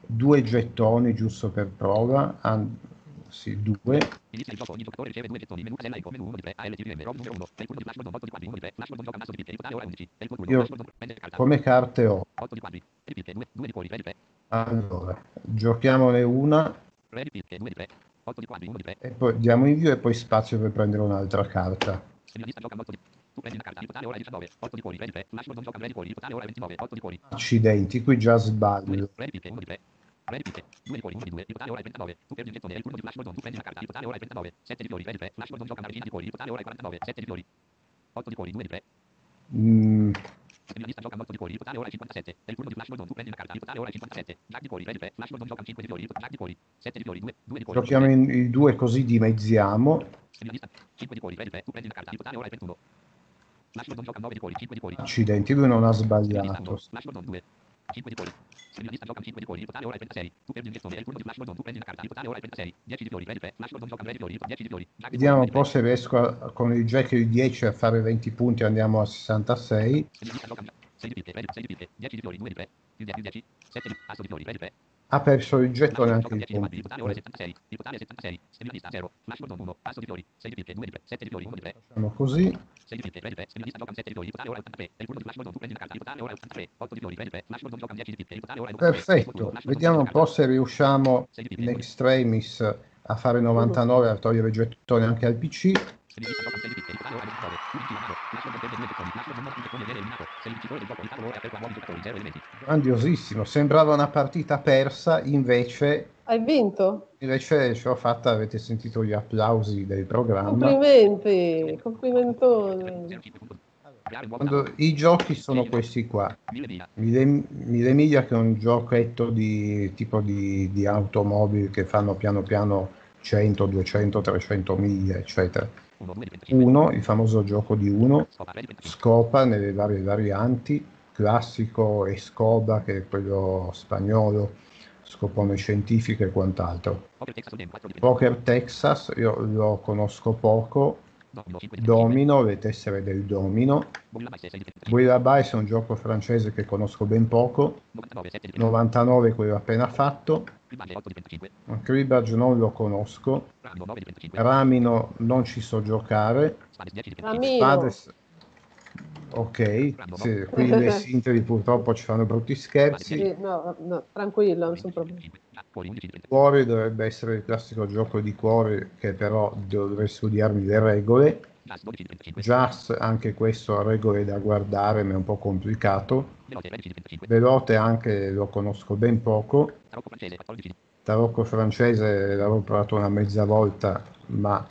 due 0.06 0.42
gettoni 0.42 1.14
giusto 1.14 1.50
per 1.50 1.68
prova. 1.68 2.38
An- 2.40 2.78
sì, 3.28 3.60
due. 3.60 3.98
Inizia 4.30 4.52
il 4.52 4.58
gioco. 4.58 4.72
Ogni 4.72 4.84
giocatore 4.84 5.08
riceve 5.08 5.26
due 5.28 5.38
gettoni. 5.38 5.62
Menu 5.62 5.74
casella 5.74 5.94
elenco. 5.96 6.10
Menu 6.10 6.26
1 6.26 6.36
di 6.36 6.42
3. 6.42 6.52
ALTGM. 6.56 7.02
ROM 7.02 7.16
numero 7.16 7.34
1. 7.34 7.44
È 7.54 7.60
il 7.62 7.66
turno 7.66 7.78
di 7.78 7.84
Flash 7.84 7.96
Gordon. 7.96 8.14
8 8.14 8.24
di 8.24 8.30
quadri. 8.30 8.46
1 8.46 8.54
di 8.54 8.60
3. 8.60 8.72
Flash 8.74 8.88
Gordon 8.88 9.04
gioca 9.04 9.18
mazzo 9.18 9.32
di. 9.32 9.44
Totale 9.44 9.74
ora 9.74 9.84
11. 9.84 10.08
È 10.16 10.22
il 10.22 10.28
tuo 10.28 10.36
turno. 10.36 10.50
Io- 10.52 10.58
Flash 10.58 10.68
Gordon 10.68 10.94
prende 10.96 11.14
carta. 11.14 11.36
Come 11.36 11.60
carte 11.60 12.06
ho. 12.06 12.26
8 12.34 12.54
di 12.54 12.60
quadri. 12.60 12.78
3 12.80 12.88
di 13.04 13.14
picche. 13.14 13.32
2, 13.32 13.46
2 13.52 13.66
di 13.66 13.72
cuori. 13.72 13.88
3 13.88 13.96
di 13.96 14.02
3. 14.02 14.14
Allora, 14.48 15.22
giochiamone 15.42 16.22
una 16.22 16.74
3 17.08 17.22
di 17.24 17.30
picche. 17.30 17.58
2 17.58 17.68
di 17.68 17.74
3. 17.74 17.88
8 18.24 18.40
di 18.40 18.46
quadri. 18.46 18.68
1 18.68 18.76
di 18.76 18.82
3. 18.82 18.96
e 19.00 19.10
poi 19.10 19.38
diamo 19.38 19.66
invio 19.66 19.92
e 19.92 19.96
poi 19.96 20.14
spazio 20.14 20.58
per 20.60 20.70
prendere 20.70 21.02
un'altra 21.02 21.44
carta. 21.46 22.02
Segnalista 22.24 22.60
gioca 22.60 22.76
8 22.78 22.90
di... 22.90 22.98
Prendi 23.40 23.58
una 23.58 23.64
carta. 23.64 23.80
Il 23.80 23.86
totale 23.86 24.06
ora 24.06 24.14
è 24.14 24.18
19. 24.18 24.48
8 24.58 24.76
di 24.76 24.82
cuori. 24.82 24.96
3 24.96 25.06
3. 25.06 25.26
Gordon 25.30 25.64
gioca 25.64 25.76
un 25.76 25.78
3 25.78 25.86
di 25.86 25.92
cuori. 25.92 26.08
Il 26.08 26.14
totale 26.14 26.34
ora 26.34 26.42
è 26.42 26.46
29. 26.46 26.74
8 26.78 26.94
di 26.94 27.00
cuori. 27.00 27.20
Accidenti, 27.30 28.02
qui 28.02 28.18
già 28.18 28.36
2 28.36 28.42
di 28.42 28.48
sbaglio. 28.48 29.08
3 29.14 29.24
di 29.24 29.30
picche. 29.30 29.48
1 29.50 29.58
di 29.58 29.64
3. 29.64 29.80
3 30.24 30.36
di 30.36 30.42
picche. 30.42 30.64
2 30.84 30.94
di 30.94 31.00
cuori. 31.00 31.14
1 31.16 31.24
di 31.24 31.30
2. 31.30 31.40
Il 31.46 31.52
totale 31.52 31.70
ora 31.70 31.80
è 31.80 31.82
39. 31.82 32.18
Tu 32.26 32.34
perdi 32.34 32.50
un 32.50 32.54
gettone. 32.54 32.74
È 32.74 32.76
il 32.76 32.82
turno 32.82 32.96
di 32.96 33.02
Flash 33.02 33.14
Gordon. 33.16 33.34
Tu 33.34 33.40
prendi 33.40 33.58
una 33.58 33.66
carta. 33.66 33.80
Il 33.80 33.86
totale 33.86 34.06
ora 34.06 34.16
è 34.16 34.18
39. 34.18 34.54
7 34.62 34.82
di. 34.82 34.88
3 34.88 35.12
3. 35.18 35.32
Gioca 35.34 35.80
una 35.80 35.86
regina 35.86 36.04
di 36.04 36.10
cuori. 36.10 36.24
Il 36.26 36.30
totale 36.30 36.50
ora 36.50 36.60
è 36.60 36.62
49. 36.62 36.98
7 37.04 37.20
di 37.20 37.26
fiori. 37.26 37.44
8 38.12 38.28
di 38.28 38.34
cuori. 38.34 38.50
2 38.52 38.62
di 38.62 38.68
3. 38.68 38.82
Mm, 39.54 40.12
Segnalista 40.64 41.00
gioca 41.02 41.14
un 41.14 41.20
8 41.20 41.32
di 41.32 41.38
cuori. 41.38 41.52
Il 41.52 41.58
totale 41.58 41.78
ora 41.78 41.88
è 41.88 41.90
57. 41.90 42.36
È 42.44 42.50
il 42.50 42.56
turno 42.56 42.68
di 42.70 42.74
Flash 42.74 42.88
Gordon. 42.88 43.06
Tu 43.06 43.12
prendi 43.12 43.30
una 43.30 43.36
carta. 43.36 43.52
Il 43.52 43.60
totale 43.60 43.78
ora 43.78 43.88
è 43.88 43.92
57. 43.92 44.38
Jack 44.46 44.62
di 44.62 44.68
cuori. 44.68 44.84
3 44.84 44.92
di 44.92 44.98
3. 44.98 45.12
Flash 45.14 45.30
Gordon 45.30 45.48
gioca 45.48 45.60
un 45.60 45.66
5 45.66 45.82
di 45.82 45.88
fiori. 45.88 46.06
Jack 46.06 46.30
di 46.30 46.36
cuori. 46.36 46.56
7 46.78 46.98
di 46.98 47.04
fiori. 47.04 47.20
2. 47.20 47.34
2 47.44 47.58
di 47.58 47.64
cuori. 47.64 47.80
giochiamo 47.80 48.10
in, 48.10 48.30
i 48.30 48.50
due 48.50 48.74
così 48.76 49.04
dimezziamo. 49.04 50.04
Segnalista 50.30 50.68
5 50.94 51.14
di 51.14 51.20
cuori. 51.20 51.36
3 51.36 51.50
3. 51.50 51.62
Tu 51.62 51.70
prendi 51.70 51.88
una 51.88 51.94
carta. 51.94 52.10
Il 52.12 52.16
totale 52.16 52.36
ora 52.36 52.46
è 52.46 52.50
21. 52.50 52.76
Accidenti, 55.02 55.52
lui 55.54 55.66
non 55.66 55.82
ha 55.84 55.92
sbagliato. 55.92 56.76
Flash 56.76 57.04
Gordon 57.04 57.24
2. 57.24 57.42
5 57.92 58.10
di 58.10 58.16
cuori. 58.16 58.32
Segnalista 58.70 59.04
gioca 59.04 59.20
5 59.20 59.40
di 59.40 59.46
cuori. 59.46 59.60
Il 59.60 59.66
totale 59.66 59.86
ora 59.86 59.94
è 59.96 59.98
36. 59.98 60.32
Tu 60.46 60.52
perdi 60.52 60.68
un 60.68 60.74
gettone. 60.74 60.94
È 60.94 60.98
il 60.98 61.04
turno 61.04 61.18
di 61.18 61.24
Flash 61.24 61.36
Gordon. 61.36 61.54
Tu 61.56 61.62
prendi 61.62 61.78
una 61.78 61.86
carta. 61.86 62.02
Il 62.02 62.08
totale 62.08 62.28
ora 62.28 62.38
è 62.38 62.40
36. 62.40 62.74
10 62.84 63.02
di 63.02 63.08
fiori. 63.08 63.24
3 63.24 63.32
di 63.34 63.40
3. 63.40 63.52
Flash 63.56 63.70
Gordon 63.70 63.88
gioca 63.88 64.02
3 64.02 64.12
di 64.12 64.18
fiori. 64.18 64.38
10 64.46 64.62
di 64.62 64.68
fiori. 64.68 64.88
Jack 64.96 65.10
di 65.10 65.16
Vediamo 65.16 65.40
un 65.42 65.50
po' 65.50 65.64
se 65.64 65.80
riesco 65.80 66.16
a- 66.18 66.52
con 66.52 66.72
il 66.72 66.84
jack 66.86 67.14
di 67.14 67.28
10 67.28 67.66
a 67.66 67.72
fare 67.72 68.00
20 68.00 68.30
punti, 68.30 68.64
andiamo 68.64 69.00
a 69.00 69.04
66. 69.06 70.08
Segnalista 70.12 70.46
gioca 70.46 70.62
6 70.96 71.08
di 71.08 71.14
picche. 71.22 71.32
6 71.52 71.62
di 71.62 71.66
picche. 71.66 71.88
10 71.96 72.14
di 72.14 72.20
fiori. 72.20 72.38
2 72.38 72.48
di 72.48 72.54
3. 72.54 72.68
Più 72.96 73.04
10. 73.04 73.44
7 73.70 73.88
di 73.88 73.94
asso 74.06 74.22
di 74.22 74.28
fiori. 74.28 74.42
3 74.44 74.52
di 74.52 74.58
3. 74.58 74.72
Ha 75.14 75.20
perso 75.20 75.58
il 75.58 75.72
gettone 75.72 76.10
anche 76.10 76.34
il 76.34 76.40
gioca 76.40 76.52
10 76.52 76.52
di 76.52 76.58
quadri. 76.58 76.76
Il 76.76 76.82
punto. 76.82 76.96
totale 76.96 77.02
ora 77.02 77.12
è 77.12 77.14
76. 77.14 77.54
Il 77.68 77.76
totale 77.76 77.94
è 77.94 77.98
76. 78.00 78.40
Segnalista 78.50 78.88
0. 78.90 79.10
Flash 79.22 79.38
Gordon 79.38 79.60
1. 79.60 79.76
Asso 79.82 80.00
di 80.00 80.06
fiori. 80.06 80.24
6 80.38 80.50
di 80.50 80.56
picche. 80.56 80.74
2 80.74 80.84
di 80.86 80.90
3. 80.90 81.00
7 81.04 81.24
di 81.24 81.30
fiori. 81.30 81.44
1 81.44 81.54
di 81.54 81.60
3. 81.60 81.74
Facciamo 81.86 82.10
così. 82.10 82.42
6 82.42 82.96
di 82.96 83.02
picche, 83.02 83.20
3 83.20 83.28
di 83.28 83.34
3, 83.36 83.46
segnalista 83.48 83.78
gioca 83.78 83.92
7 83.94 84.02
di 84.08 84.12
fiori, 84.12 84.26
il 84.26 84.32
totale 84.32 84.50
ora 84.50 84.58
è 84.58 84.60
83, 84.60 84.84
è 84.84 84.90
il 84.98 85.06
turno 85.06 85.18
di 85.18 85.22
Flash 85.22 85.36
Gordon, 85.36 85.52
tu 85.52 85.58
prendi 85.58 85.76
una 85.78 85.86
carta, 85.86 85.94
il 85.94 86.00
totale 86.00 86.20
ora 86.20 86.32
è 86.32 86.34
83, 86.34 86.68
8 86.76 86.94
di 86.94 87.00
fiori, 87.00 87.14
3 87.14 87.24
di 87.24 87.30
3, 87.30 87.44
Flash 87.46 87.60
Gordon 87.62 87.78
gioca 87.78 87.94
10 87.94 88.10
di 88.10 88.16
picche, 88.16 88.34
il 88.34 88.40
totale 88.40 88.60
ora 88.60 88.68
è 88.68 88.72
93, 88.72 89.14
Perfetto. 89.14 89.52
Vediamo 89.64 89.98
un 90.00 90.10
po' 90.10 90.26
se 90.26 90.46
riusciamo 90.46 91.28
in 91.34 91.68
extremis 91.68 92.76
a 93.06 93.16
fare 93.16 93.40
99 93.40 94.08
a 94.10 94.16
togliere 94.16 94.48
il 94.48 94.52
gettone 94.52 95.04
anche 95.06 95.26
al 95.26 95.34
PC. 95.36 95.72
Segnalista 96.14 96.44
gioca 96.44 96.58
6 96.58 96.68
di 96.68 96.74
picche, 96.76 96.92
il 96.92 96.98
totale 96.98 97.16
ora 97.16 97.24
è 97.24 97.26
29, 97.26 97.58
11 97.74 97.90
di 97.90 97.98
mano, 97.98 98.14
Flash 98.30 98.44
Gordon 98.44 98.60
perde 98.60 98.76
2 98.78 98.86
gettoni, 98.86 99.10
Flash 99.10 99.26
Gordon 99.26 99.42
non 99.42 99.52
gettone 99.58 99.84
viene 99.84 99.98
eliminato, 99.98 100.24
sei 100.38 100.46
il 100.46 100.52
vincitore 100.54 100.78
del 100.78 100.86
gioco, 100.86 101.02
il 101.02 101.08
tavolo 101.08 101.26
ora 101.26 101.34
è 101.34 101.38
aperto 101.38 101.56
a 101.56 101.58
nuovi 101.58 101.74
giocatori, 101.74 102.00
0 102.04 102.14
elementi. 102.14 102.40
Grandiosissimo, 102.62 103.44
sembrava 103.44 103.94
una 103.94 104.06
partita 104.06 104.58
persa, 104.58 105.20
invece, 105.22 106.06
Hai 106.22 106.38
vinto? 106.38 107.08
invece 107.18 107.74
ce 107.74 107.88
l'ho 107.88 107.96
fatta, 107.96 108.30
avete 108.30 108.58
sentito 108.58 109.04
gli 109.04 109.12
applausi 109.12 109.86
del 109.86 110.04
programma. 110.04 110.70
Complimenti, 110.70 111.80
complimentoni. 111.82 113.08
05 113.08 113.30
punto. 113.38 113.56
Creare 114.04 114.26
un 114.26 114.36
nuovo 114.38 114.44
Quando 114.44 114.72
I 114.76 114.94
giochi 114.94 115.34
sono 115.34 115.64
questi 115.64 116.06
qua. 116.06 116.32
1000 116.52 116.66
mila, 116.68 116.88
Mille, 116.94 117.24
Mille 117.24 117.92
Miglia 117.92 118.24
che 118.24 118.34
è 118.34 118.38
un 118.38 118.54
giochetto 118.54 119.30
di 119.30 119.92
tipo 119.94 120.20
di, 120.20 120.70
di 120.70 120.86
automobili 120.86 121.70
che 121.70 121.84
fanno 121.84 122.14
piano 122.14 122.42
piano 122.42 122.90
100, 123.20 123.66
200, 123.66 124.20
300 124.20 124.76
miglia, 124.76 125.16
eccetera. 125.16 125.66
1, 126.04 126.12
2 126.12 126.24
di 126.24 126.30
25, 126.30 126.64
Uno, 126.64 126.90
il 126.90 127.02
famoso 127.02 127.44
gioco 127.44 127.74
di 127.74 127.88
uno, 127.88 128.26
scopa, 128.30 128.52
3 128.52 128.60
di 128.60 128.66
25, 128.66 128.98
Scopa 128.98 129.44
nelle 129.44 129.72
varie 129.72 130.02
varianti, 130.02 130.86
classico 131.12 132.06
Escoba 132.06 132.82
che 132.82 132.98
è 132.98 133.08
quello 133.08 133.70
spagnolo, 133.72 134.52
scopone 135.02 135.56
scientifico 135.56 136.24
e 136.24 136.30
quant'altro. 136.30 137.08
Poker 137.18 137.34
Texas 137.34 137.56
Game, 137.56 137.70
4 137.70 137.88
di 137.88 138.00
25, 138.00 138.08
Poker 138.08 138.36
Texas, 138.42 139.12
io 139.16 139.38
lo 139.40 139.78
conosco 139.82 140.32
poco, 140.32 140.98
Domino, 141.30 141.58
5 141.58 141.78
di 141.78 141.86
25, 141.86 141.86
Domino, 141.86 142.42
le 142.42 142.58
tessere 142.58 143.02
del 143.02 143.22
Domino, 143.24 143.86
Bulla 144.08 144.28
Vice, 144.30 144.50
6 144.50 144.58
di 144.58 144.64
25, 144.64 144.90
Buillabai 144.90 145.42
è 145.42 145.54
un 145.54 145.66
gioco 145.66 145.96
francese 145.96 146.52
che 146.52 146.64
conosco 146.64 147.04
ben 147.06 147.26
poco, 147.28 147.80
99, 147.92 148.30
7 148.30 148.46
di 148.46 148.52
25, 148.52 148.64
99 148.64 149.32
quello 149.34 149.56
appena 149.56 149.88
fatto, 149.88 150.44
Cribbage, 150.74 150.96
8 150.96 151.08
di 151.08 151.14
25, 151.14 151.50
Cribbage 151.82 152.36
non 152.36 152.58
lo 152.58 152.70
conosco, 152.70 153.48
Rando, 153.60 153.84
9 153.86 153.98
di 154.00 154.04
25, 154.06 154.42
Ramino 154.42 155.12
non 155.18 155.44
ci 155.44 155.60
so 155.60 155.82
giocare, 155.82 156.56
Spades, 156.70 156.92
10 156.92 157.08
di 157.10 157.14
25, 157.22 157.58
Ramino. 157.58 157.90
Spades 157.90 158.14
ok, 159.30 159.94
sì, 160.14 160.46
qui 160.50 160.68
le 160.68 160.90
sintesi 160.90 161.42
purtroppo 161.42 161.94
ci 161.94 162.04
fanno 162.04 162.24
brutti 162.24 162.54
scherzi, 162.54 163.16
Sì, 163.16 163.34
no, 163.38 163.76
no, 163.80 164.06
tranquillo, 164.12 164.66
non 164.66 164.76
sono 164.76 164.92
problemi. 164.92 165.20
25, 165.20 165.40
Cuori, 165.72 165.88
11 165.88 166.06
di 166.06 166.12
30, 166.12 166.28
Cuore 166.28 166.64
dovrebbe 166.64 167.04
essere 167.04 167.36
il 167.36 167.44
classico 167.44 167.86
gioco 167.86 168.20
di 168.20 168.34
cuore 168.34 168.90
che 168.98 169.12
però 169.12 169.54
dovrei 169.66 170.08
studiarmi 170.08 170.64
le 170.64 170.80
regole, 170.80 171.40
Jazz, 171.64 171.82
12 171.82 172.02
di 172.02 172.08
35, 172.08 172.42
Jazz 172.42 172.90
anche 172.90 173.32
questo 173.32 173.78
ha 173.78 173.82
regole 173.82 174.24
da 174.24 174.38
guardare 174.38 175.02
ma 175.02 175.12
è 175.12 175.16
un 175.16 175.24
po' 175.24 175.38
complicato, 175.38 176.42
Veloce, 176.46 176.68
13 176.68 176.88
di 176.88 176.94
25, 176.94 177.26
Velote 177.26 177.76
anche 177.76 178.30
lo 178.30 178.48
conosco 178.48 178.96
ben 178.96 179.22
poco, 179.22 179.72
Tarocco 179.88 180.08
francese, 180.10 180.36
14 180.36 180.68
di 180.68 180.74
Tarocco 181.02 181.44
francese 181.44 182.34
l'avevo 182.34 182.60
provato 182.60 182.96
una 182.96 183.08
mezza 183.08 183.44
volta 183.46 184.02
ma 184.26 184.66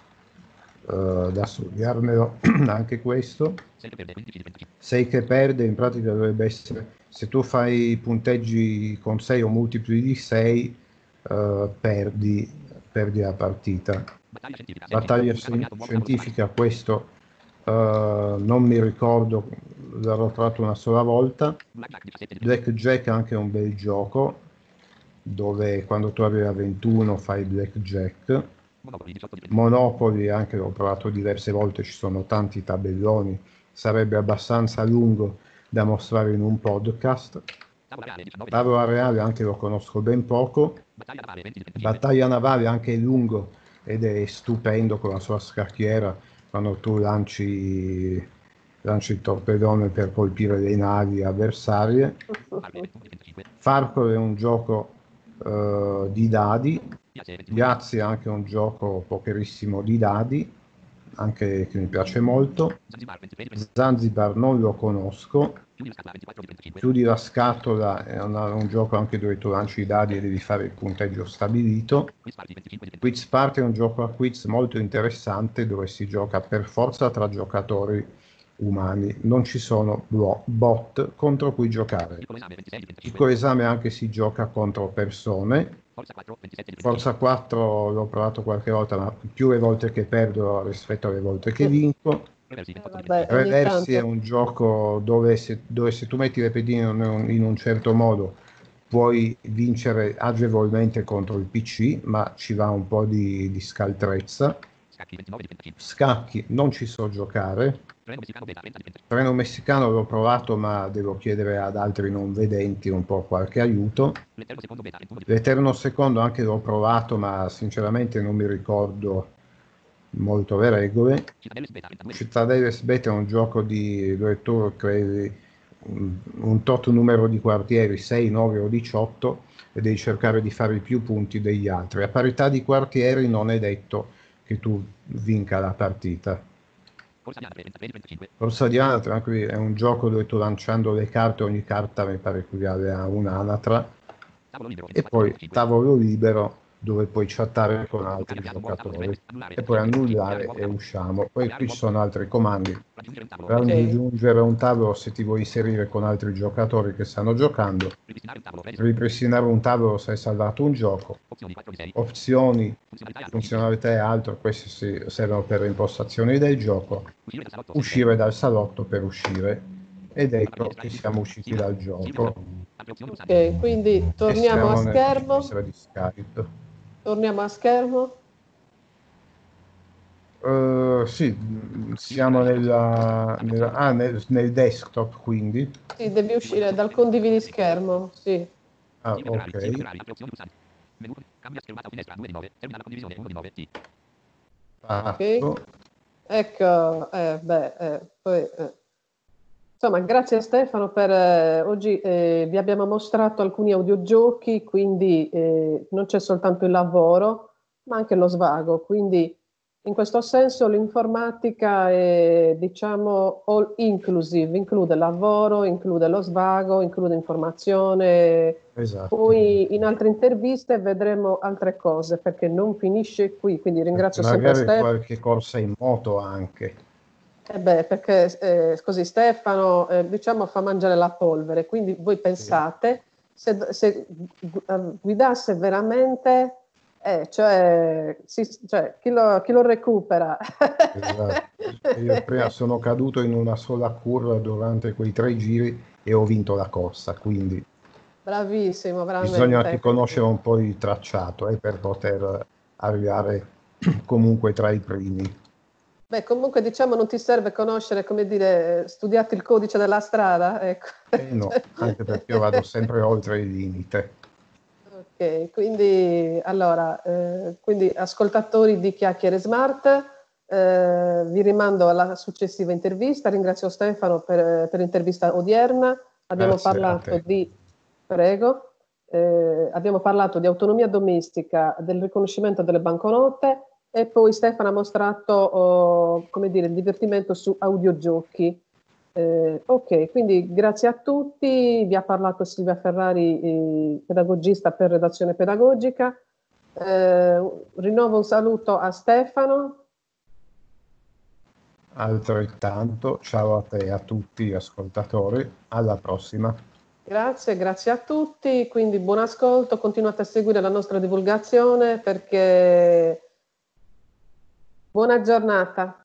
eh, 0.87 1.29
da 1.31 1.45
studiarmelo 1.45 2.37
anche 2.67 3.01
questo. 3.01 3.55
6 3.77 3.89
che 3.89 3.95
perde, 3.95 4.13
15 4.13 4.37
di 4.37 4.43
25, 4.43 4.75
6 4.77 5.07
che 5.07 5.21
perde 5.23 5.65
in 5.65 5.75
pratica 5.75 6.11
dovrebbe 6.11 6.45
essere 6.45 7.01
se 7.09 7.27
tu 7.27 7.41
fai 7.41 7.97
punteggi 8.01 8.99
con 8.99 9.19
6 9.19 9.41
o 9.41 9.47
multipli 9.47 9.99
di 9.99 10.15
6 10.15 10.75
perdi, 11.79 12.51
perdi 12.91 13.19
la 13.19 13.33
partita 13.33 14.03
battaglia 14.87 15.33
scientifica, 15.33 16.47
questo 16.47 17.07
eh, 17.63 17.71
non 18.39 18.63
mi 18.63 18.81
ricordo 18.81 19.47
l'avrò 20.01 20.31
trovato 20.31 20.61
una 20.61 20.75
sola 20.75 21.01
volta. 21.01 21.55
Blackjack, 21.71 22.03
17 22.03 22.33
di 22.35 22.45
Blackjack 22.45 23.05
è 23.05 23.09
anche 23.09 23.35
un 23.35 23.51
bel 23.51 23.75
gioco 23.75 24.39
dove 25.21 25.85
quando 25.85 26.11
tu 26.11 26.23
arrivi 26.23 26.45
a 26.45 26.51
21 26.51 27.17
fai 27.17 27.43
Blackjack 27.45 28.43
Monopoly, 28.83 29.13
18 29.13 29.35
di 29.35 29.41
25, 29.47 29.55
Monopoli 29.55 30.29
anche 30.29 30.57
l'ho 30.57 30.69
provato 30.69 31.09
diverse 31.09 31.51
volte, 31.53 31.83
ci 31.83 31.93
sono 31.93 32.25
tanti 32.25 32.65
tabelloni, 32.65 33.39
sarebbe 33.71 34.17
abbastanza 34.17 34.83
lungo 34.83 35.39
da 35.69 35.85
mostrare 35.85 36.33
in 36.33 36.41
un 36.41 36.59
podcast. 36.59 37.41
Tavola 37.87 38.07
reale, 38.07 38.23
19 38.23 38.49
di 38.49 38.55
Tavola 38.55 38.85
reale 38.85 39.19
anche 39.21 39.43
lo 39.43 39.55
conosco 39.55 40.01
ben 40.01 40.25
poco, 40.25 40.75
Battaglia 40.95 41.21
navale, 41.21 41.41
20 41.43 41.59
di 41.59 41.63
25, 41.71 41.91
battaglia 41.91 42.27
navale 42.27 42.67
anche 42.67 42.93
è 42.93 42.97
lungo 42.97 43.51
ed 43.83 44.03
è 44.03 44.25
stupendo 44.25 44.97
con 44.97 45.11
la 45.11 45.19
sua 45.19 45.39
scacchiera 45.39 46.15
quando 46.49 46.75
tu 46.75 46.97
lanci, 46.97 48.23
lanci 48.81 49.13
il 49.13 49.21
torpedone 49.21 49.89
per 49.89 50.13
colpire 50.13 50.59
le 50.59 50.75
navi 50.75 51.23
avversarie. 51.23 52.15
Farme, 52.47 52.81
21 52.81 53.03
di 53.03 53.09
25, 53.09 53.43
Farco 53.57 54.09
è 54.09 54.15
un 54.15 54.35
gioco 54.35 54.91
eh, 55.43 56.09
di 56.11 56.29
dadi, 56.29 56.79
Piace, 57.11 57.35
22, 57.37 57.59
Yazzi 57.59 57.97
è 57.97 58.01
anche 58.01 58.29
un 58.29 58.43
gioco 58.43 59.03
pokerissimo 59.07 59.81
di 59.81 59.97
dadi, 59.97 60.51
anche 61.15 61.67
che 61.67 61.77
mi 61.77 61.87
piace 61.87 62.19
molto. 62.19 62.79
Zanzibar 63.73 64.35
non 64.35 64.59
lo 64.59 64.73
conosco. 64.73 65.53
Chiudi 66.73 67.01
la 67.01 67.17
scatola, 67.17 68.05
è 68.05 68.21
una, 68.21 68.53
un 68.53 68.67
gioco 68.67 68.95
anche 68.95 69.17
dove 69.17 69.37
tu 69.37 69.49
lanci 69.49 69.81
i 69.81 69.85
dadi 69.85 70.17
e 70.17 70.21
devi 70.21 70.39
fare 70.39 70.65
il 70.65 70.71
punteggio 70.71 71.25
stabilito. 71.25 72.09
Quiz 72.99 73.25
Party 73.25 73.61
è 73.61 73.63
un 73.63 73.73
gioco 73.73 74.03
a 74.03 74.09
quiz 74.09 74.45
molto 74.45 74.77
interessante 74.77 75.65
dove 75.65 75.87
si 75.87 76.07
gioca 76.07 76.39
per 76.41 76.65
forza 76.65 77.09
tra 77.09 77.27
giocatori 77.27 78.05
umani, 78.57 79.15
non 79.21 79.43
ci 79.43 79.59
sono 79.59 80.05
bot 80.45 81.15
contro 81.15 81.53
cui 81.53 81.69
giocare. 81.69 82.19
Piccolo 83.01 83.29
esame 83.29 83.65
anche 83.65 83.89
si 83.89 84.09
gioca 84.09 84.45
contro 84.45 84.87
persone. 84.89 85.81
Forza 86.81 87.13
4, 87.13 87.89
l'ho 87.91 88.05
provato 88.05 88.41
qualche 88.41 88.71
volta, 88.71 88.97
ma 88.97 89.13
più 89.33 89.51
le 89.51 89.59
volte 89.59 89.91
che 89.91 90.03
perdo 90.03 90.63
rispetto 90.63 91.07
alle 91.07 91.19
volte 91.19 91.51
che 91.51 91.67
vinco. 91.67 92.25
Eh, 92.47 93.25
Reversi 93.27 93.93
è 93.93 94.01
un 94.01 94.19
gioco 94.19 95.01
dove 95.03 95.37
se, 95.37 95.61
dove 95.65 95.91
se, 95.91 96.07
tu 96.07 96.17
metti 96.17 96.41
le 96.41 96.51
pedine 96.51 96.81
in 97.31 97.43
un 97.43 97.55
certo 97.55 97.93
modo 97.93 98.35
puoi 98.87 99.35
vincere 99.41 100.15
agevolmente 100.17 101.03
contro 101.03 101.37
il 101.37 101.45
PC, 101.45 101.99
ma 102.03 102.33
ci 102.35 102.53
va 102.53 102.69
un 102.69 102.87
po' 102.87 103.05
di, 103.05 103.49
di 103.49 103.59
scaltrezza. 103.59 104.57
Scacchi 105.75 106.45
non 106.49 106.71
ci 106.71 106.85
so 106.85 107.09
giocare. 107.09 107.79
Treno 109.07 109.33
messicano 109.33 109.89
l'ho 109.89 110.05
provato, 110.05 110.55
ma 110.55 110.87
devo 110.87 111.17
chiedere 111.17 111.57
ad 111.57 111.75
altri 111.77 112.11
non 112.11 112.31
vedenti 112.31 112.89
un 112.89 113.03
po' 113.03 113.23
qualche 113.23 113.59
aiuto. 113.59 114.13
L'Eterno 115.25 115.73
secondo 115.73 116.19
anche 116.19 116.43
l'ho 116.43 116.59
provato, 116.59 117.17
ma 117.17 117.49
sinceramente 117.49 118.21
non 118.21 118.35
mi 118.35 118.45
ricordo 118.45 119.29
molto 120.11 120.59
le 120.59 120.69
regole. 120.69 121.23
Cittadelle 122.09 122.77
Beta 122.83 123.09
è 123.09 123.13
un 123.13 123.25
gioco 123.25 123.63
di 123.63 124.15
dove 124.15 124.43
tu 124.43 124.73
crei 124.75 125.31
un, 125.85 126.17
un 126.35 126.63
tot 126.63 126.87
numero 126.89 127.27
di 127.27 127.39
quartieri, 127.39 127.97
6, 127.97 128.29
9 128.29 128.59
o 128.59 128.67
18, 128.67 129.43
e 129.73 129.81
devi 129.81 129.97
cercare 129.97 130.41
di 130.41 130.51
fare 130.51 130.77
più 130.77 131.01
punti 131.01 131.41
degli 131.41 131.67
altri. 131.67 132.03
A 132.03 132.09
parità 132.09 132.47
di 132.47 132.63
quartieri 132.63 133.27
non 133.27 133.49
è 133.49 133.57
detto 133.57 134.21
che 134.43 134.59
tu 134.59 134.83
vinca 135.05 135.59
la 135.59 135.71
partita. 135.71 136.41
Forza 138.35 138.67
di 138.67 138.77
Anatra 138.77 139.23
è 139.23 139.55
un 139.55 139.75
gioco 139.75 140.09
dove 140.09 140.25
tu 140.25 140.37
lanciando 140.37 140.91
le 140.91 141.07
carte, 141.07 141.43
ogni 141.43 141.63
carta 141.63 142.05
mi 142.05 142.17
pare 142.17 142.45
che 142.49 142.67
abbia 142.67 143.05
un'anatra, 143.05 143.89
e 144.91 145.03
poi 145.03 145.33
tavolo 145.49 145.95
libero 145.95 146.61
dove 146.83 147.05
puoi 147.05 147.25
chattare 147.29 147.87
con 147.87 148.05
altri 148.05 148.41
giocatori 148.41 149.17
e 149.55 149.61
poi 149.61 149.77
annullare 149.77 150.49
e 150.53 150.65
usciamo. 150.65 151.29
Poi 151.31 151.49
qui 151.49 151.69
ci 151.69 151.75
sono 151.77 152.01
altri 152.01 152.27
comandi. 152.27 152.77
per 152.93 153.55
aggiungere 153.55 154.41
un 154.41 154.57
tavolo 154.57 154.93
se 154.93 155.13
ti 155.13 155.23
vuoi 155.23 155.39
inserire 155.39 155.87
con 155.87 156.03
altri 156.03 156.33
giocatori 156.33 156.93
che 156.93 157.05
stanno 157.05 157.35
giocando, 157.35 157.89
ripristinare 158.75 159.45
un 159.45 159.61
tavolo 159.61 159.97
se 159.97 160.11
hai 160.11 160.17
salvato 160.17 160.65
un 160.65 160.73
gioco, 160.73 161.19
opzioni, 161.93 162.75
funzionalità 163.29 163.89
e 163.89 163.97
altro, 163.97 164.35
questi 164.35 165.09
servono 165.09 165.43
per 165.43 165.61
le 165.61 165.67
impostazioni 165.67 166.37
del 166.37 166.57
gioco, 166.57 167.05
uscire 167.71 168.17
dal 168.17 168.33
salotto 168.33 168.83
per 168.83 169.03
uscire. 169.03 169.61
Ed 170.15 170.33
ecco 170.33 170.67
che 170.67 170.89
siamo 170.89 171.21
usciti 171.21 171.55
dal 171.55 171.75
gioco. 171.77 172.35
Ok, 172.85 173.57
quindi 173.59 174.11
torniamo 174.15 174.69
a 174.69 174.75
schermo. 174.75 175.41
Torniamo 177.03 177.41
a 177.41 177.47
schermo. 177.49 178.15
Uh, 180.39 181.05
sì, 181.05 181.37
siamo 181.95 182.41
nella, 182.43 183.37
nella 183.41 183.71
ah, 183.73 183.91
nel, 183.91 184.23
nel, 184.27 184.51
desktop 184.51 185.21
quindi. 185.21 185.69
Sì, 185.97 186.11
devi 186.11 186.33
uscire 186.35 186.73
dal 186.73 186.91
condividi 186.91 187.39
schermo, 187.39 188.09
sì. 188.13 188.45
Ah, 189.01 189.13
ok. 189.13 189.23
Fatto. 194.79 195.65
Ecco, 196.25 197.11
eh, 197.11 197.39
beh, 197.41 197.73
eh, 197.79 198.01
poi, 198.21 198.49
eh. 198.57 198.73
Insomma, 199.83 199.99
grazie 200.05 200.37
a 200.37 200.41
Stefano 200.41 200.91
per 200.93 201.09
eh, 201.09 201.59
oggi 201.59 201.99
eh, 201.99 202.47
vi 202.49 202.55
abbiamo 202.55 202.85
mostrato 202.85 203.41
alcuni 203.41 203.73
audiogiochi, 203.73 204.63
quindi 204.63 205.27
eh, 205.27 205.87
non 205.89 206.05
c'è 206.05 206.21
soltanto 206.21 206.63
il 206.63 206.71
lavoro, 206.71 207.55
ma 207.89 207.97
anche 207.97 208.15
lo 208.15 208.29
svago. 208.29 208.79
Quindi 208.79 209.37
in 209.81 209.93
questo 209.93 210.21
senso 210.21 210.69
l'informatica 210.69 211.89
è 211.89 212.55
diciamo 212.57 213.43
all 213.45 213.73
inclusive, 213.75 214.55
include 214.55 214.95
lavoro, 214.95 215.65
include 215.65 216.07
lo 216.07 216.21
svago, 216.21 216.79
include 216.79 217.15
informazione. 217.15 218.55
Esatto. 218.75 219.13
Poi 219.13 219.75
in 219.75 219.83
altre 219.83 220.07
interviste 220.07 220.79
vedremo 220.79 221.39
altre 221.41 221.75
cose 221.75 222.19
perché 222.19 222.47
non 222.47 222.77
finisce 222.77 223.35
qui, 223.35 223.59
quindi 223.59 223.83
ringrazio 223.83 224.23
Magari 224.23 224.43
sempre 224.43 224.63
Stefano. 224.63 224.79
qualche 224.79 225.19
corsa 225.19 225.57
in 225.57 225.73
moto 225.77 226.19
anche. 226.19 226.73
Eh 227.45 227.59
beh, 227.59 227.83
perché 227.83 228.37
eh, 228.39 228.81
così 228.83 229.03
Stefano, 229.03 229.89
eh, 229.89 230.07
diciamo, 230.07 230.45
fa 230.45 230.61
mangiare 230.61 230.95
la 230.95 231.09
polvere, 231.09 231.65
quindi 231.65 231.95
voi 231.99 232.17
pensate, 232.17 233.03
se, 233.33 233.73
se 233.73 234.05
guidasse 235.01 235.55
veramente, 235.55 236.55
eh, 237.01 237.27
cioè, 237.29 238.17
si, 238.25 238.47
cioè 238.65 238.95
chi, 239.01 239.09
lo, 239.09 239.41
chi, 239.41 239.51
lo, 239.51 239.61
recupera? 239.61 240.37
Esatto. 240.93 241.99
Io 241.99 242.23
prima 242.23 242.49
sono 242.49 242.79
caduto 242.79 243.19
in 243.19 243.33
una 243.33 243.57
sola 243.57 243.89
curva 243.89 244.35
durante 244.37 244.93
quei 244.93 245.11
tre 245.11 245.35
giri 245.35 245.83
e 246.01 246.13
ho 246.13 246.23
vinto 246.23 246.55
la 246.55 246.69
corsa, 246.69 247.13
quindi... 247.13 247.63
Bravissimo, 248.23 249.03
veramente. 249.03 249.35
Bisogna 249.35 249.59
anche 249.59 249.81
conoscere 249.81 250.25
un 250.25 250.39
po' 250.39 250.57
il 250.59 250.77
tracciato 250.77 251.49
eh, 251.49 251.57
per 251.57 251.79
poter 251.81 252.45
arrivare 252.77 253.47
comunque 254.05 254.53
tra 254.53 254.71
i 254.71 254.79
primi. 254.79 255.41
Beh, 256.07 256.23
comunque 256.23 256.61
diciamo 256.61 256.95
non 256.95 257.07
ti 257.07 257.17
serve 257.17 257.51
conoscere, 257.51 258.03
come 258.03 258.27
dire, 258.27 258.87
studiarti 258.87 259.35
il 259.35 259.41
codice 259.41 259.77
della 259.77 259.99
strada, 259.99 260.61
ecco. 260.61 260.87
Eh 261.09 261.31
no, 261.31 261.49
anche 261.75 262.03
perché 262.03 262.31
io 262.31 262.39
vado 262.39 262.61
sempre 262.61 263.01
oltre 263.01 263.39
il 263.39 263.51
limite. 263.51 264.11
Ok, 264.95 265.51
quindi 265.51 266.39
allora, 266.43 267.01
eh, 267.01 267.55
quindi 267.61 267.91
ascoltatori 267.95 268.79
di 268.79 268.93
Chiacchiere 268.93 269.39
Smart, 269.39 270.05
eh, 270.45 271.23
vi 271.25 271.41
rimando 271.41 271.89
alla 271.89 272.15
successiva 272.15 272.71
intervista, 272.71 273.29
ringrazio 273.29 273.69
Stefano 273.69 274.19
per, 274.19 274.67
per 274.69 274.79
l'intervista 274.79 275.35
odierna, 275.35 275.99
abbiamo 276.27 276.53
Grazie 276.53 276.71
parlato 276.71 277.21
di, 277.25 277.51
prego, 278.05 278.73
eh, 279.09 279.69
abbiamo 279.71 279.99
parlato 279.99 280.39
di 280.39 280.47
autonomia 280.47 280.87
domestica, 280.87 281.75
del 281.79 282.01
riconoscimento 282.01 282.61
delle 282.61 282.79
banconote, 282.79 283.61
e 283.95 284.07
poi 284.07 284.33
Stefano 284.33 284.69
ha 284.69 284.71
mostrato, 284.71 285.33
oh, 285.33 286.27
come 286.31 286.49
dire, 286.49 286.65
il 286.65 286.73
divertimento 286.73 287.35
su 287.35 287.55
audiogiochi. 287.59 288.59
Eh, 289.11 289.61
ok, 289.63 290.09
quindi 290.09 290.51
grazie 290.51 290.87
a 290.87 290.93
tutti. 290.93 291.85
Vi 291.85 291.93
ha 291.93 292.01
parlato 292.01 292.43
Silvia 292.43 292.75
Ferrari, 292.75 293.39
eh, 293.39 294.03
pedagogista 294.03 294.71
per 294.71 294.89
redazione 294.89 295.35
pedagogica. 295.35 296.11
Eh, 296.73 297.51
rinnovo 297.75 298.17
un 298.17 298.23
saluto 298.23 298.79
a 298.79 298.89
Stefano. 298.89 299.83
Altrettanto, 301.93 303.19
ciao 303.21 303.57
a 303.57 303.61
te 303.61 303.77
e 303.77 303.91
a 303.91 303.99
tutti 303.99 304.45
gli 304.45 304.53
ascoltatori. 304.53 305.47
Alla 305.67 305.97
prossima. 305.97 306.51
Grazie, 307.03 307.55
grazie 307.57 307.91
a 307.91 307.97
tutti. 307.97 308.67
Quindi 308.67 308.97
buon 308.97 309.19
ascolto, 309.19 309.77
continuate 309.77 310.23
a 310.23 310.25
seguire 310.25 310.61
la 310.61 310.69
nostra 310.69 310.97
divulgazione 310.97 311.99
perché 311.99 313.32
Buona 314.93 315.21
giornata. 315.21 316.02